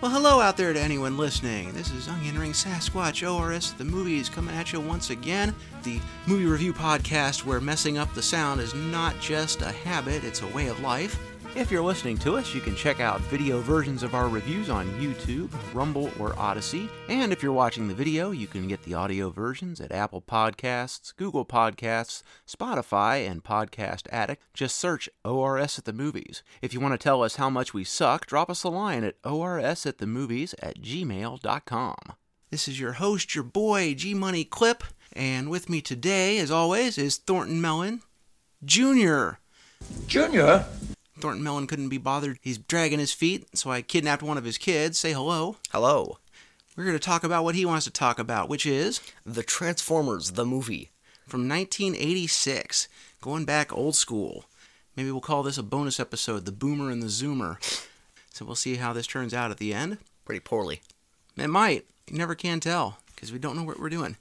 [0.00, 1.72] Well, hello out there to anyone listening.
[1.72, 5.52] This is Onion Ring Sasquatch ORS The Movies coming at you once again.
[5.82, 10.42] The movie review podcast where messing up the sound is not just a habit, it's
[10.42, 11.18] a way of life.
[11.56, 14.86] If you're listening to us, you can check out video versions of our reviews on
[15.00, 16.88] YouTube, Rumble, or Odysee.
[17.08, 21.16] And if you're watching the video, you can get the audio versions at Apple Podcasts,
[21.16, 24.42] Google Podcasts, Spotify, and Podcast Addict.
[24.54, 26.42] Just search ORS at the Movies.
[26.62, 29.16] If you want to tell us how much we suck, drop us a line at
[29.24, 31.96] ORS at the Movies at gmail.com.
[32.50, 36.98] This is your host, your boy, G Money Clip, and with me today, as always,
[36.98, 38.02] is Thornton Mellon
[38.64, 39.30] Jr.
[40.06, 40.66] Junior?
[41.20, 42.38] Thornton Mellon couldn't be bothered.
[42.40, 44.98] He's dragging his feet, so I kidnapped one of his kids.
[44.98, 45.56] Say hello.
[45.70, 46.18] Hello.
[46.76, 50.32] We're going to talk about what he wants to talk about, which is The Transformers,
[50.32, 50.90] the movie.
[51.28, 52.88] from 1986,
[53.20, 54.46] going back old school.
[54.96, 57.58] Maybe we'll call this a bonus episode, The Boomer and the Zoomer.
[58.32, 59.98] So we'll see how this turns out at the end.
[60.24, 60.80] Pretty poorly.
[61.36, 61.84] It might.
[62.10, 64.16] You never can tell, because we don't know what we're doing.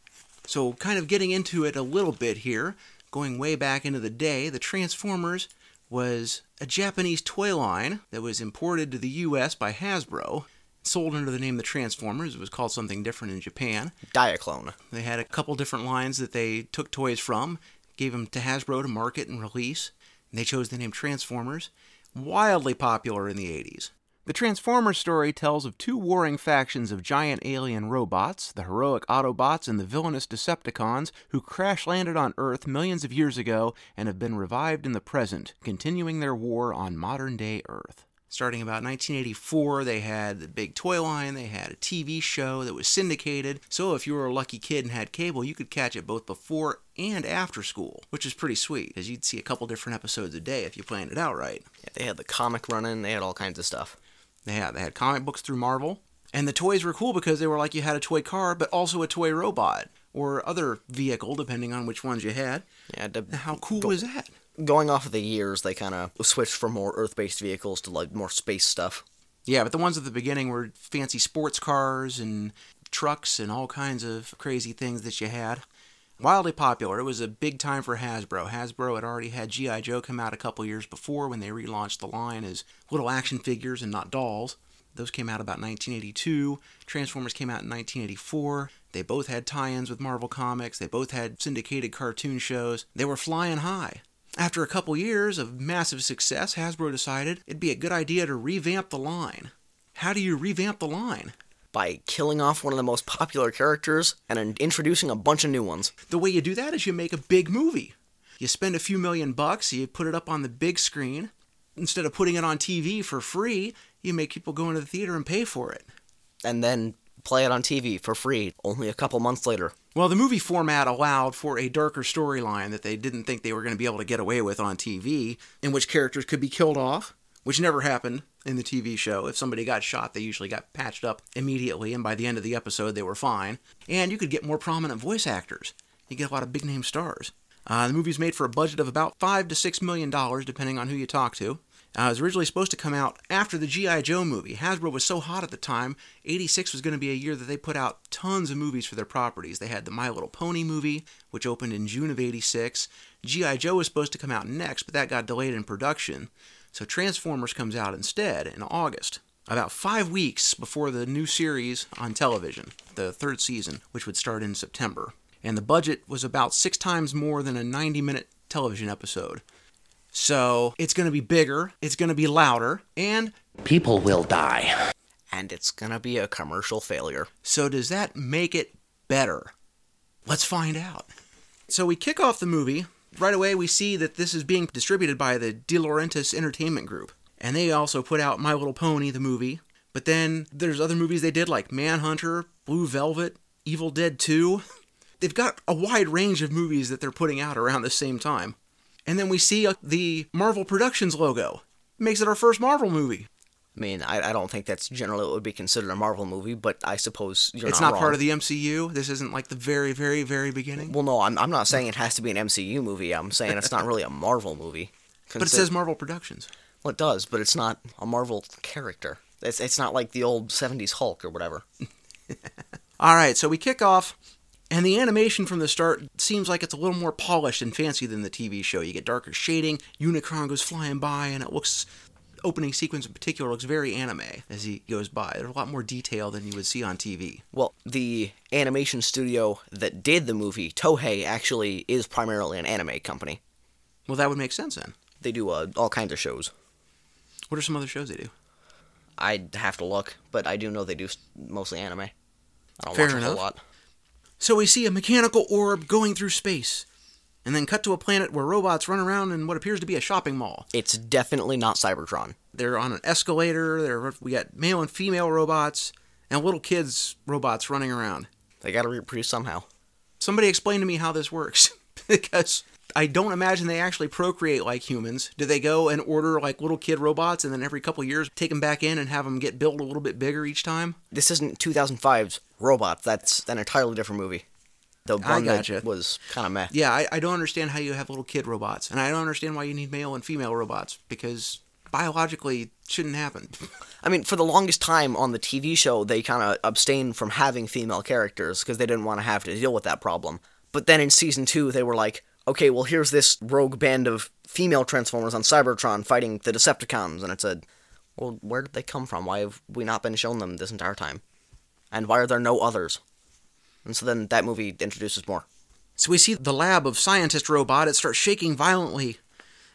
[0.46, 2.76] So, kind of getting into it a little bit here,
[3.12, 5.48] going way back into the day, the Transformers
[5.90, 10.46] was a Japanese toy line that was imported to the US by Hasbro.
[10.84, 12.36] Sold under the name the Transformers.
[12.36, 13.92] It was called something different in Japan.
[14.14, 14.74] Diaclone.
[14.92, 17.60] They had a couple different lines that they took toys from,
[17.98, 19.92] gave them to Hasbro to market and release.
[20.32, 21.70] And they chose the name Transformers.
[22.16, 23.92] Wildly popular in the 80s.
[24.28, 29.70] The Transformers story tells of two warring factions of giant alien robots, the heroic Autobots
[29.70, 34.20] and the villainous Decepticons, who crash landed on Earth millions of years ago and have
[34.20, 38.06] been revived in the present, continuing their war on modern day Earth.
[38.28, 42.74] Starting about 1984, they had the big toy line, they had a TV show that
[42.74, 45.96] was syndicated, so if you were a lucky kid and had cable, you could catch
[45.96, 49.66] it both before and after school, which is pretty sweet, because you'd see a couple
[49.68, 51.64] different episodes a day if you planned it out right.
[51.82, 53.96] Yeah, they had the comic running, they had all kinds of stuff.
[54.48, 56.00] They had, they had comic books through Marvel,
[56.34, 58.70] and the toys were cool because they were like you had a toy car, but
[58.70, 62.64] also a toy robot, or other vehicle, depending on which ones you had.
[62.96, 64.30] Yeah, How cool was that?
[64.66, 68.14] going off of the years, they kind of switched from more Earth-based vehicles to like
[68.16, 69.04] more space stuff.
[69.46, 72.52] Yeah, but the ones at the beginning were fancy sports cars and
[72.90, 75.62] trucks and all kinds of crazy things that you had.
[76.20, 76.98] Wildly popular.
[76.98, 78.50] It was a big time for Hasbro.
[78.50, 79.82] Hasbro had already had G.I.
[79.82, 83.38] Joe come out a couple years before when they relaunched the line as little action
[83.38, 84.58] figures and not dolls.
[84.96, 86.58] Those came out about 1982.
[86.88, 88.72] Transformers came out in 1984.
[88.94, 90.80] They both had tie ins with Marvel Comics.
[90.80, 92.88] They both had syndicated cartoon shows.
[92.96, 94.02] They were flying high.
[94.40, 98.36] After a couple years of massive success, Hasbro decided it'd be a good idea to
[98.36, 99.52] revamp the line.
[99.94, 101.34] How do you revamp the line?
[101.72, 105.64] By killing off one of the most popular characters and introducing a bunch of new
[105.64, 105.92] ones.
[106.10, 107.94] The way you do that is you make a big movie.
[108.40, 111.32] You spend a few million bucks, you put it up on the big screen.
[111.76, 115.16] Instead of putting it on TV for free, you make people go into the theater
[115.16, 115.86] and pay for it.
[116.44, 119.74] And then play it on TV for free only a couple months later.
[119.96, 123.64] Well, the movie format allowed for a darker storyline that they didn't think they were
[123.64, 126.50] going to be able to get away with on TV, in which characters could be
[126.50, 129.28] killed off, which never happened in the TV show.
[129.28, 132.44] If somebody got shot, they usually got patched up immediately, and by the end of
[132.44, 133.60] the episode, they were fine.
[133.88, 135.74] And you could get more prominent voice actors.
[136.10, 137.32] You get a lot of big name stars.
[137.66, 140.78] Uh, the movie's made for a budget of about five to six million dollars, depending
[140.80, 141.60] on who you talk to.
[141.98, 144.04] Uh, it was originally supposed to come out after the G.I.
[144.04, 144.56] Joe movie.
[144.56, 147.46] Hasbro was so hot at the time, 86 was going to be a year that
[147.46, 149.58] they put out tons of movies for their properties.
[149.58, 152.88] They had the My Little Pony movie, which opened in June of 86.
[153.26, 153.58] G.I.
[153.58, 156.30] Joe was supposed to come out next, but that got delayed in production.
[156.78, 159.18] So Transformers comes out instead in August,
[159.48, 164.44] about five weeks before the new series on television, the third season, which would start
[164.44, 165.14] in September.
[165.44, 169.42] And the budget was about six times more than a 90 minute television episode.
[170.12, 173.34] So it's going to be bigger, it's going to be louder, and
[173.64, 174.92] People will die.
[175.32, 177.28] And it's gonna be a commercial failure.
[177.42, 178.76] so does that make it
[179.08, 179.54] better?
[180.28, 181.08] Let's find out.
[181.68, 182.86] So we kick off the movie.
[183.20, 187.12] Right away, we see that this is being distributed by the De Laurentiis Entertainment Group.
[187.40, 189.60] And they also put out My Little Pony, the movie.
[189.92, 194.62] But then there's other movies they did like Manhunter, Blue Velvet, Evil Dead 2.
[195.20, 198.54] They've got a wide range of movies that they're putting out around the same time.
[199.08, 201.64] And then we see uh, the Marvel Productions logo.
[201.98, 203.28] makes it our first Marvel movie.
[203.78, 206.56] I mean, I, I don't think that's generally what would be considered a Marvel movie,
[206.56, 208.92] but I suppose you're it's not, not part of the MCU.
[208.92, 210.92] This isn't like the very, very, very beginning.
[210.92, 213.14] Well, no, I'm, I'm not saying it has to be an MCU movie.
[213.14, 214.92] I'm saying it's not really a Marvel movie.
[215.32, 216.48] But it says Marvel Productions.
[216.84, 219.20] well, it does, but it's not a Marvel character.
[219.42, 221.64] It's it's not like the old '70s Hulk or whatever.
[223.00, 224.18] All right, so we kick off,
[224.72, 228.08] and the animation from the start seems like it's a little more polished and fancy
[228.08, 228.82] than the TV show.
[228.82, 231.86] You get darker shading, Unicron goes flying by, and it looks
[232.44, 235.34] opening sequence in particular looks very anime as he goes by.
[235.36, 237.42] There's a lot more detail than you would see on TV.
[237.52, 243.42] Well, the animation studio that did the movie, Toei, actually is primarily an anime company.
[244.08, 244.94] Well, that would make sense then.
[245.22, 246.52] They do uh, all kinds of shows.
[247.50, 248.30] What are some other shows they do?
[249.18, 252.02] I'd have to look, but I do know they do mostly anime.
[252.02, 252.10] I
[252.84, 253.30] don't Fair watch a enough.
[253.30, 253.58] whole lot.
[254.40, 256.86] So we see a mechanical orb going through space,
[257.48, 259.96] and then cut to a planet where robots run around in what appears to be
[259.96, 260.68] a shopping mall.
[260.74, 262.36] It's definitely not Cybertron.
[262.54, 263.82] They're on an escalator.
[263.82, 265.94] There, we got male and female robots,
[266.30, 268.28] and little kids robots running around.
[268.60, 269.64] They gotta reproduce somehow.
[270.20, 271.72] Somebody explain to me how this works,
[272.10, 272.66] because
[272.98, 275.32] I don't imagine they actually procreate like humans.
[275.38, 278.50] Do they go and order like little kid robots, and then every couple years take
[278.50, 280.96] them back in and have them get built a little bit bigger each time?
[281.14, 283.04] This isn't 2005's Robots.
[283.04, 284.46] That's an entirely different movie.
[285.08, 285.74] The one gotcha.
[285.74, 286.68] that was kind of meh.
[286.72, 289.56] Yeah, I, I don't understand how you have little kid robots, and I don't understand
[289.56, 291.60] why you need male and female robots because
[291.92, 293.50] biologically it shouldn't happen.
[294.04, 297.32] I mean, for the longest time on the TV show, they kind of abstained from
[297.32, 300.40] having female characters because they didn't want to have to deal with that problem.
[300.72, 304.30] But then in season two, they were like, okay, well, here's this rogue band of
[304.46, 307.24] female Transformers on Cybertron fighting the Decepticons.
[307.24, 307.66] And it said,
[308.16, 309.26] well, where did they come from?
[309.26, 311.22] Why have we not been shown them this entire time?
[311.92, 313.00] And why are there no others?
[313.88, 315.46] And so then that movie introduces more.
[315.96, 317.88] So we see the lab of scientist robot.
[317.88, 319.18] It starts shaking violently,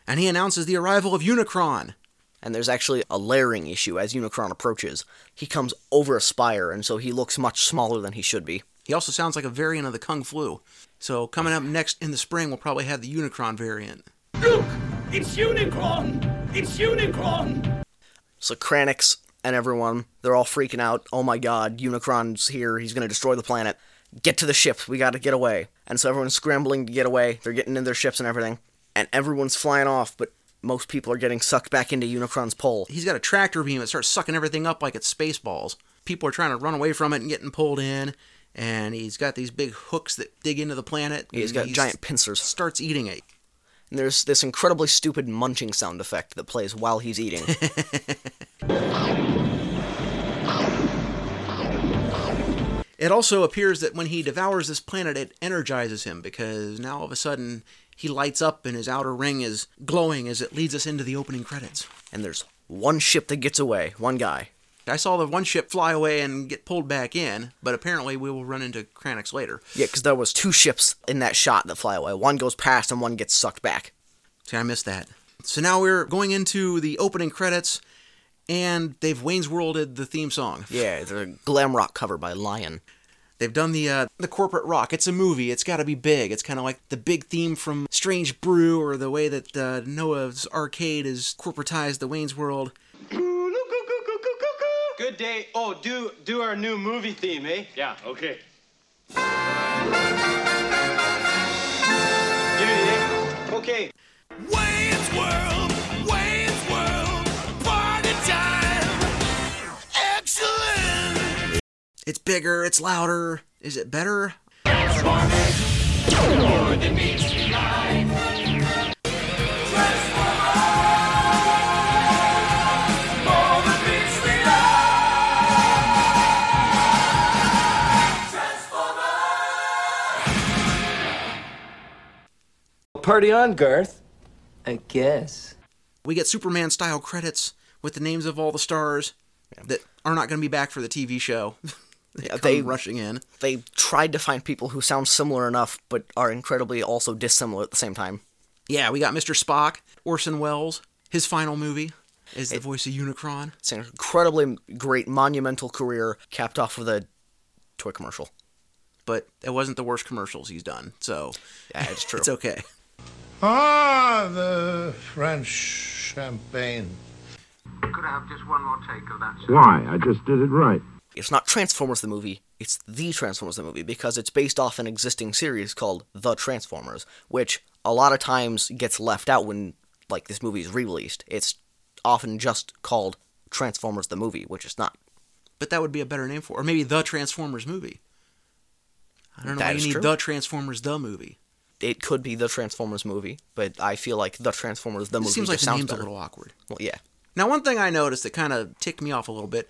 [0.06, 1.94] and he announces the arrival of Unicron.
[2.42, 5.04] And there's actually a layering issue as Unicron approaches.
[5.34, 8.62] He comes over a spire, and so he looks much smaller than he should be.
[8.84, 10.60] He also sounds like a variant of the Kung Flu.
[10.98, 14.06] So coming up next in the spring, we'll probably have the Unicron variant.
[14.40, 14.64] Look!
[15.10, 16.54] It's Unicron!
[16.54, 17.82] It's Unicron!
[18.38, 21.06] So Kranix and everyone, they're all freaking out.
[21.12, 22.78] Oh my god, Unicron's here.
[22.78, 23.78] He's going to destroy the planet.
[24.20, 24.88] Get to the ship.
[24.88, 25.68] We got to get away.
[25.86, 27.40] And so everyone's scrambling to get away.
[27.42, 28.58] They're getting in their ships and everything.
[28.94, 32.86] And everyone's flying off, but most people are getting sucked back into Unicron's pole.
[32.88, 35.76] He's got a tractor beam that starts sucking everything up like it's Spaceballs.
[36.04, 38.14] People are trying to run away from it and getting pulled in.
[38.54, 41.26] And he's got these big hooks that dig into the planet.
[41.32, 42.40] He's got he giant pincers.
[42.40, 43.22] Starts eating it.
[43.90, 47.44] And there's this incredibly stupid munching sound effect that plays while he's eating.
[53.02, 57.04] It also appears that when he devours this planet, it energizes him because now all
[57.04, 57.64] of a sudden
[57.96, 61.16] he lights up and his outer ring is glowing as it leads us into the
[61.16, 61.84] opening credits.
[62.12, 63.94] and there's one ship that gets away.
[63.98, 64.50] One guy.
[64.86, 68.30] I saw the one ship fly away and get pulled back in, but apparently we
[68.30, 69.60] will run into Kranix later.
[69.74, 72.14] Yeah, because there was two ships in that shot that fly away.
[72.14, 73.92] One goes past and one gets sucked back.
[74.44, 75.08] See, I missed that.
[75.42, 77.80] So now we're going into the opening credits,
[78.48, 80.64] and they've Wayne's Worlded the theme song.
[80.70, 82.80] Yeah, it's a glam rock cover by Lion.
[83.38, 84.92] They've done the uh, the corporate rock.
[84.92, 85.50] It's a movie.
[85.50, 86.30] It's got to be big.
[86.30, 89.80] It's kind of like the big theme from Strange Brew, or the way that uh,
[89.84, 92.72] Noah's Arcade is corporatized the Wayne's World.
[94.98, 95.48] Good day.
[95.54, 97.64] Oh, do do our new movie theme, eh?
[97.74, 98.38] Yeah, okay.
[99.08, 99.16] Give
[102.68, 102.84] me
[103.48, 103.90] the Okay.
[104.48, 105.61] Wayne's World!
[112.04, 112.64] It's bigger.
[112.64, 113.42] It's louder.
[113.60, 114.34] Is it better?
[133.02, 134.00] Party on, Garth.
[134.64, 135.54] I guess.
[136.04, 139.12] We get Superman style credits with the names of all the stars
[139.64, 141.54] that are not going to be back for the TV show.
[142.14, 143.20] they Yeah, come they- rushing in.
[143.40, 147.70] They tried to find people who sound similar enough, but are incredibly also dissimilar at
[147.70, 148.20] the same time.
[148.68, 149.34] Yeah, we got Mr.
[149.38, 151.90] Spock, Orson Welles, his final movie
[152.34, 153.52] is the voice of Unicron.
[153.58, 157.06] It's an incredibly great, monumental career capped off with a
[157.78, 158.30] toy commercial.
[159.04, 161.32] But it wasn't the worst commercials he's done, so
[161.74, 162.18] Yeah, it's true.
[162.20, 162.62] it's okay.
[163.42, 166.88] Ah, the French champagne.
[167.80, 169.34] Could I have just one more take of that?
[169.46, 169.54] sir?
[169.54, 169.84] Why?
[169.88, 170.80] I just did it right.
[171.14, 174.86] It's not Transformers the movie, it's the Transformers the movie because it's based off an
[174.86, 179.74] existing series called The Transformers, which a lot of times gets left out when
[180.08, 181.24] like this movie is re-released.
[181.26, 181.56] It's
[182.04, 183.16] often just called
[183.50, 184.96] Transformers the movie, which it's not.
[185.58, 188.00] But that would be a better name for, or maybe the Transformers movie.
[189.36, 190.00] I don't know That why you need true.
[190.00, 191.38] the Transformers the movie.
[191.80, 195.32] It could be the Transformers movie, but I feel like The Transformers the It movie
[195.32, 196.02] seems like the sounds name's better.
[196.02, 196.52] a little awkward.
[196.68, 196.96] Well, yeah.
[197.34, 199.68] Now, one thing I noticed that kind of ticked me off a little bit,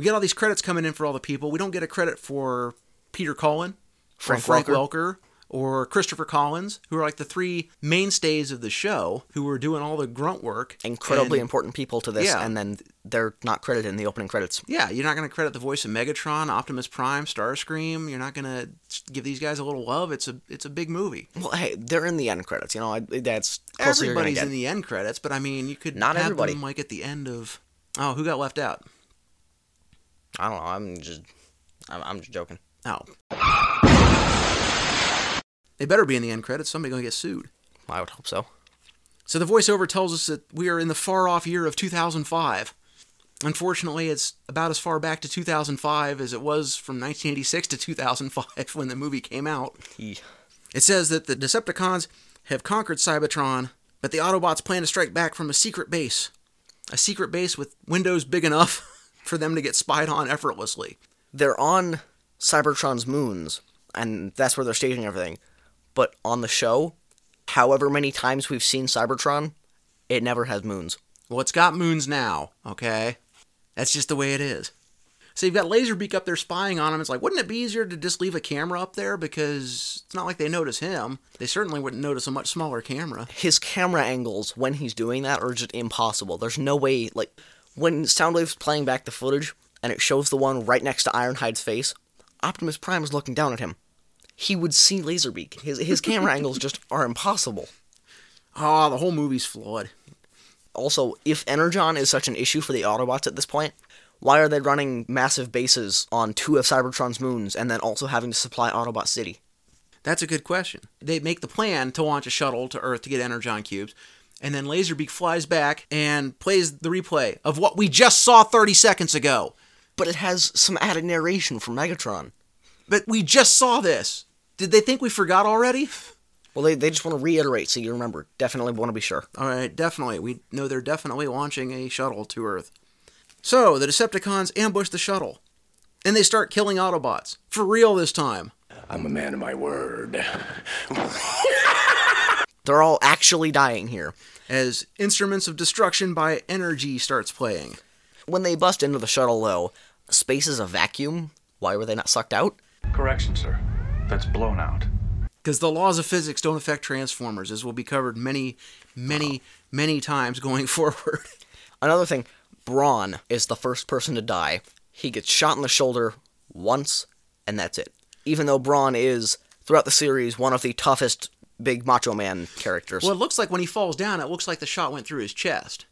[0.00, 1.50] we get all these credits coming in for all the people.
[1.50, 2.74] We don't get a credit for
[3.12, 3.74] Peter Cullen,
[4.16, 4.72] Frank Frank Welker.
[4.90, 5.16] Welker,
[5.50, 9.82] or Christopher Collins, who are like the three mainstays of the show, who were doing
[9.82, 10.78] all the grunt work.
[10.84, 12.40] Incredibly And- important people to this, Yeah.
[12.42, 14.62] and then they're not credited in the opening credits.
[14.68, 18.08] Yeah, you're not going to credit the voice of Megatron, Optimus Prime, Starscream.
[18.08, 18.70] You're not going to
[19.12, 20.12] give these guys a little love.
[20.12, 21.28] It's a it's a big movie.
[21.36, 22.74] Well, hey, they're in the end credits.
[22.74, 26.16] You know, I, that's Everybody's in the end credits, but I mean, you could Not
[26.16, 26.52] have everybody.
[26.54, 27.60] them like at the end of.
[27.98, 28.84] Oh, who got left out?
[30.38, 30.70] I don't know.
[30.70, 31.22] I'm just,
[31.88, 32.58] I'm, I'm just joking.
[32.86, 33.00] Oh,
[35.78, 36.70] they better be in the end credits.
[36.70, 37.48] Somebody gonna get sued.
[37.88, 38.46] I would hope so.
[39.26, 42.74] So the voiceover tells us that we are in the far off year of 2005.
[43.42, 48.44] Unfortunately, it's about as far back to 2005 as it was from 1986 to 2005
[48.74, 49.76] when the movie came out.
[49.96, 50.18] He,
[50.74, 52.06] It says that the Decepticons
[52.44, 53.70] have conquered Cybertron,
[54.02, 56.30] but the Autobots plan to strike back from a secret base.
[56.92, 58.86] A secret base with windows big enough
[59.30, 60.98] for them to get spied on effortlessly.
[61.32, 62.00] they're on
[62.38, 63.60] Cybertron's moons,
[63.94, 65.38] and that's where they're staging everything.
[65.94, 66.94] But on the show,
[67.48, 69.52] however many times we've seen Cybertron,
[70.08, 70.98] it never has moons.
[71.28, 73.18] Well, it's got moons now, okay?
[73.74, 74.72] That's just the way it is.
[75.34, 77.00] So you've got Laserbeak up there spying on him.
[77.00, 79.16] It's like, wouldn't it be easier to just leave a camera up there?
[79.16, 81.18] Because it's not like they notice him.
[81.38, 83.28] They certainly wouldn't notice a much smaller camera.
[83.32, 86.36] His camera angles when he's doing that are just impossible.
[86.36, 87.34] There's no way, like,
[87.80, 91.62] when Soundwave's playing back the footage and it shows the one right next to Ironhide's
[91.62, 91.94] face,
[92.42, 93.76] Optimus Prime is looking down at him.
[94.36, 95.62] He would see Laserbeak.
[95.62, 97.68] His, his camera angles just are impossible.
[98.54, 99.88] Oh, the whole movie's flawed.
[100.74, 103.72] Also, if Energon is such an issue for the Autobots at this point,
[104.18, 108.30] why are they running massive bases on two of Cybertron's moons and then also having
[108.30, 109.40] to supply Autobot City?
[110.02, 110.82] That's a good question.
[111.00, 113.94] They make the plan to launch a shuttle to Earth to get Energon cubes,
[114.40, 118.74] and then Laserbeak flies back and plays the replay of what we just saw 30
[118.74, 119.54] seconds ago.
[119.96, 122.32] But it has some added narration from Megatron.
[122.88, 124.24] But we just saw this.
[124.56, 125.88] Did they think we forgot already?
[126.54, 128.26] Well, they, they just want to reiterate so you remember.
[128.38, 129.24] Definitely want to be sure.
[129.38, 130.18] All right, definitely.
[130.18, 132.70] We know they're definitely launching a shuttle to Earth.
[133.42, 135.40] So, the Decepticons ambush the shuttle,
[136.04, 137.38] and they start killing Autobots.
[137.48, 138.52] For real this time.
[138.90, 140.22] I'm a man of my word.
[142.64, 144.14] They're all actually dying here.
[144.48, 147.76] As Instruments of Destruction by Energy starts playing.
[148.26, 149.72] When they bust into the shuttle, though,
[150.10, 151.30] space is a vacuum.
[151.58, 152.56] Why were they not sucked out?
[152.92, 153.58] Correction, sir.
[154.08, 154.84] That's blown out.
[155.42, 158.56] Because the laws of physics don't affect Transformers, as will be covered many,
[158.94, 159.40] many,
[159.72, 161.20] many times going forward.
[161.80, 162.26] Another thing,
[162.64, 164.60] Brawn is the first person to die.
[164.92, 166.14] He gets shot in the shoulder
[166.52, 167.06] once,
[167.46, 167.92] and that's it.
[168.26, 171.30] Even though Brawn is, throughout the series, one of the toughest
[171.62, 173.02] big Macho Man characters.
[173.02, 175.22] Well, it looks like when he falls down, it looks like the shot went through
[175.22, 175.86] his chest.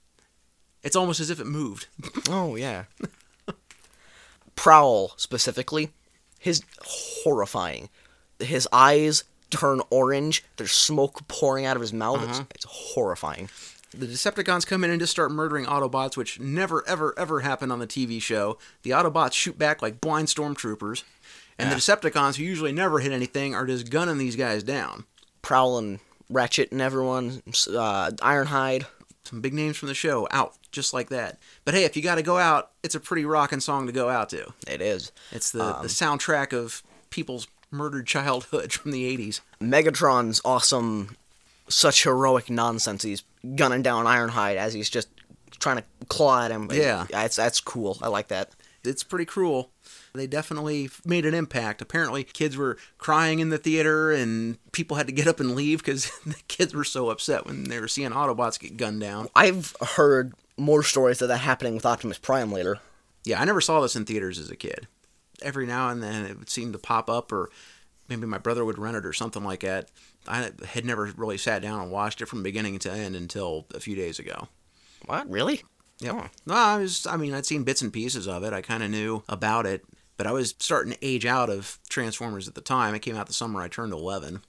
[0.83, 1.87] It's almost as if it moved.
[2.31, 2.85] Oh, yeah.
[4.55, 5.91] Prowl, specifically,
[6.39, 7.89] his horrifying.
[8.39, 10.45] His eyes turn orange.
[10.57, 12.23] There's smoke pouring out of his mouth.
[12.23, 12.47] It's, uh-huh.
[12.55, 13.49] it's horrifying.
[13.93, 17.79] The Decepticons come in and just start murdering Autobots, which never, ever, ever happened on
[17.79, 18.59] the TV show.
[18.83, 21.05] The Autobots shoot back like blind stormtroopers,
[21.59, 25.05] and the Decepticons, who usually never hit anything, are just gunning these guys down.
[25.49, 28.85] Prowl and Ratchet and everyone, uh, Ironhide.
[29.25, 31.39] Some big names from the show out just like that.
[31.65, 34.11] But hey, if you got to go out, it's a pretty rocking song to go
[34.11, 34.53] out to.
[34.67, 35.11] It is.
[35.33, 39.41] It's the, the soundtrack of people's murdered childhood from the 80s.
[39.59, 41.17] Megatron's awesome,
[41.67, 43.03] such heroic nonsense.
[43.03, 43.23] He's
[43.55, 45.09] gunning down Ironhide as he's just
[45.61, 46.69] trying to claw at him.
[46.71, 47.07] Yeah.
[47.09, 47.97] That's, that's cool.
[48.03, 48.51] I like that.
[48.85, 49.71] It's pretty cruel.
[50.15, 51.83] They definitely made an impact.
[51.83, 55.79] Apparently, kids were crying in the theater, and people had to get up and leave
[55.79, 59.29] because the kids were so upset when they were seeing Autobots get gunned down.
[59.35, 62.79] I've heard more stories of that happening with Optimus Prime later.
[63.25, 64.89] Yeah, I never saw this in theaters as a kid.
[65.43, 67.51] Every now and then it would seem to pop up, or
[68.09, 69.91] maybe my brother would rent it or something like that.
[70.27, 73.81] I had never really sat down and watched it from beginning to end until a
[73.81, 74.49] few days ago.
[75.07, 75.29] What?
[75.31, 75.63] Really?
[76.01, 76.31] Yep.
[76.47, 77.07] No, I was.
[77.07, 78.53] I mean, I'd seen bits and pieces of it.
[78.53, 79.85] I kind of knew about it,
[80.19, 82.95] but I was starting to age out of Transformers at the time.
[82.95, 84.43] It came out the summer I turned eleven,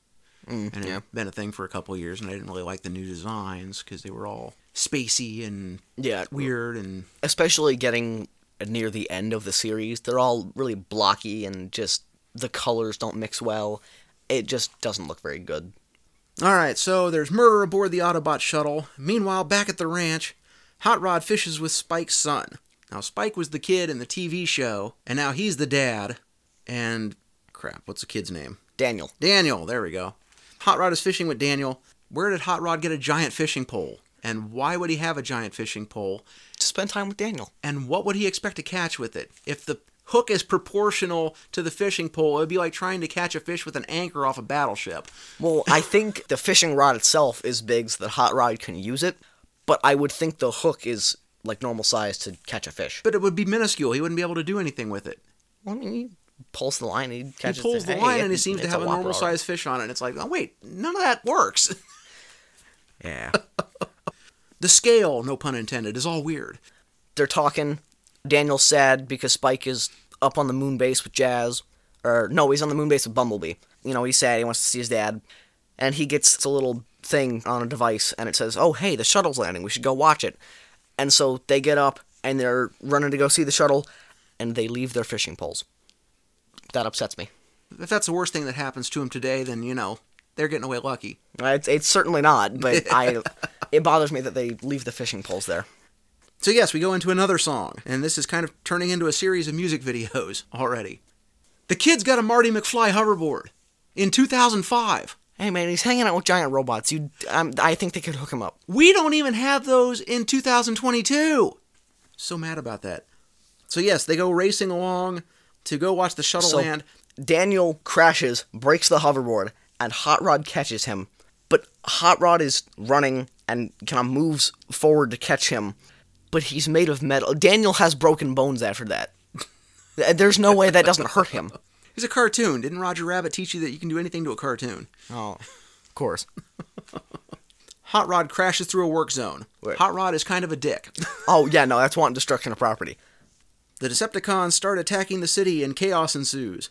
[0.45, 0.93] mm, and it yeah.
[0.95, 2.19] had been a thing for a couple of years.
[2.19, 6.25] And I didn't really like the new designs because they were all spacey and Yeah.
[6.31, 6.75] weird.
[6.75, 8.27] And Especially getting
[8.67, 12.03] near the end of the series, they're all really blocky and just
[12.35, 13.81] the colors don't mix well.
[14.27, 15.71] It just doesn't look very good.
[16.41, 18.87] all right, so there's murder aboard the Autobot shuttle.
[18.97, 20.35] Meanwhile, back at the ranch,
[20.81, 22.57] Hot Rod fishes with Spike's son.
[22.91, 26.17] Now, Spike was the kid in the TV show, and now he's the dad.
[26.65, 27.15] And
[27.53, 28.57] crap, what's the kid's name?
[28.77, 29.11] Daniel.
[29.19, 30.15] Daniel, there we go.
[30.61, 31.81] Hot Rod is fishing with Daniel.
[32.09, 33.99] Where did Hot Rod get a giant fishing pole?
[34.23, 36.25] And why would he have a giant fishing pole?
[36.59, 37.51] To spend time with Daniel.
[37.63, 39.31] And what would he expect to catch with it?
[39.45, 39.79] If the
[40.09, 42.37] hook is proportional to the fishing pole.
[42.37, 45.07] It would be like trying to catch a fish with an anchor off a battleship.
[45.39, 49.03] Well, I think the fishing rod itself is big so that Hot Rod can use
[49.03, 49.17] it,
[49.65, 53.01] but I would think the hook is like normal size to catch a fish.
[53.03, 53.91] But it would be minuscule.
[53.93, 55.19] He wouldn't be able to do anything with it.
[55.63, 56.09] Well, I mean, he
[56.51, 58.67] pulls the line, he catches he pulls the Hey, line and it- it seems to
[58.67, 59.83] have a, whopper normal sized fish on it.
[59.83, 61.73] And it's like, oh, wait, none of that works.
[63.03, 63.31] Yeah.
[64.59, 66.59] the scale, no pun intended, is all weird.
[67.15, 67.79] They're talking.
[68.27, 69.89] Daniel's sad because Spike is
[70.21, 71.63] up on the moon base with Jazz.
[72.03, 73.53] Or, no, he's on the moon base with Bumblebee.
[73.83, 75.21] You know, he's sad, he wants to see his dad.
[75.77, 79.05] And he gets a little thing on a device, and it says, oh, hey, the
[79.05, 80.37] shuttle's landing, we should go watch it.
[80.99, 83.87] And so they get up, and they're running to go see the shuttle,
[84.37, 85.63] and they leave their fishing poles.
[86.73, 87.29] That upsets me.
[87.79, 89.99] If that's the worst thing that happens to him today, then, you know,
[90.35, 91.17] they're getting away lucky.
[91.41, 93.21] Uh, It's, it's certainly not, but I
[93.71, 95.65] it bothers me that they leave the fishing poles there.
[96.41, 99.13] So, yes, we go into another song, and this is kind of turning into a
[99.13, 101.01] series of music videos already.
[101.69, 103.47] The kid's got a Marty McFly hoverboard
[103.95, 105.15] in 2005.
[105.39, 106.91] Hey man, he's hanging out with giant robots.
[106.91, 108.59] You, um, I think they could hook him up.
[108.67, 111.57] We don't even have those in 2022.
[112.17, 113.05] So mad about that.
[113.69, 115.23] So, yes, they go racing along
[115.63, 116.83] to go watch the shuttle So land.
[117.23, 121.07] Daniel crashes, breaks the hoverboard, and Hot Rod catches him.
[121.47, 125.75] But Hot Rod is running and kind of moves forward to catch him.
[126.31, 127.33] But he's made of metal.
[127.33, 129.13] Daniel has broken bones after that.
[130.15, 131.51] There's no way that doesn't hurt him.
[131.99, 132.61] It's a cartoon.
[132.61, 134.87] Didn't Roger Rabbit teach you that you can do anything to a cartoon?
[135.11, 136.25] Oh, of course.
[137.81, 139.47] Hot Rod crashes through a work zone.
[139.61, 139.77] Wait.
[139.79, 140.91] Hot Rod is kind of a dick.
[141.27, 142.97] Oh yeah, no, that's wanton destruction of property.
[143.81, 146.69] The Decepticons start attacking the city and chaos ensues.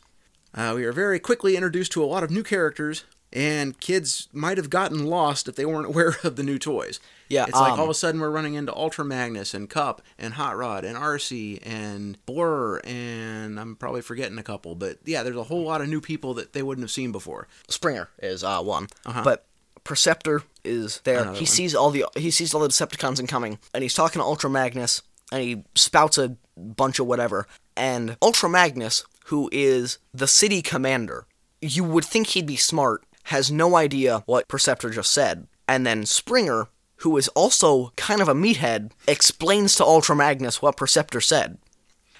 [0.54, 4.56] Uh, we are very quickly introduced to a lot of new characters, and kids might
[4.56, 7.00] have gotten lost if they weren't aware of the new toys.
[7.28, 10.02] Yeah, It's like um, all of a sudden we're running into Ultra Magnus and Kup
[10.18, 15.22] and Hot Rod and Arcee and Blur, and I'm probably forgetting a couple, but yeah,
[15.22, 17.46] there's a whole lot of new people that they wouldn't have seen before.
[17.68, 19.22] Springer is uh, one, Uh-huh.
[19.24, 19.44] but
[19.84, 21.20] Perceptor is there.
[21.22, 21.46] Another he one.
[21.46, 25.02] sees all the he sees all the Decepticons incoming, and he's talking to Ultra Magnus,
[25.32, 27.46] and he spouts a bunch of whatever.
[27.76, 31.26] And Ultra Magnus, who is the city commander,
[31.62, 35.46] you would think he'd be smart, has no idea what Perceptor just said.
[35.66, 40.76] And then Springer, who is also kind of a meathead, explains to Ultra Magnus what
[40.76, 41.58] Perceptor said.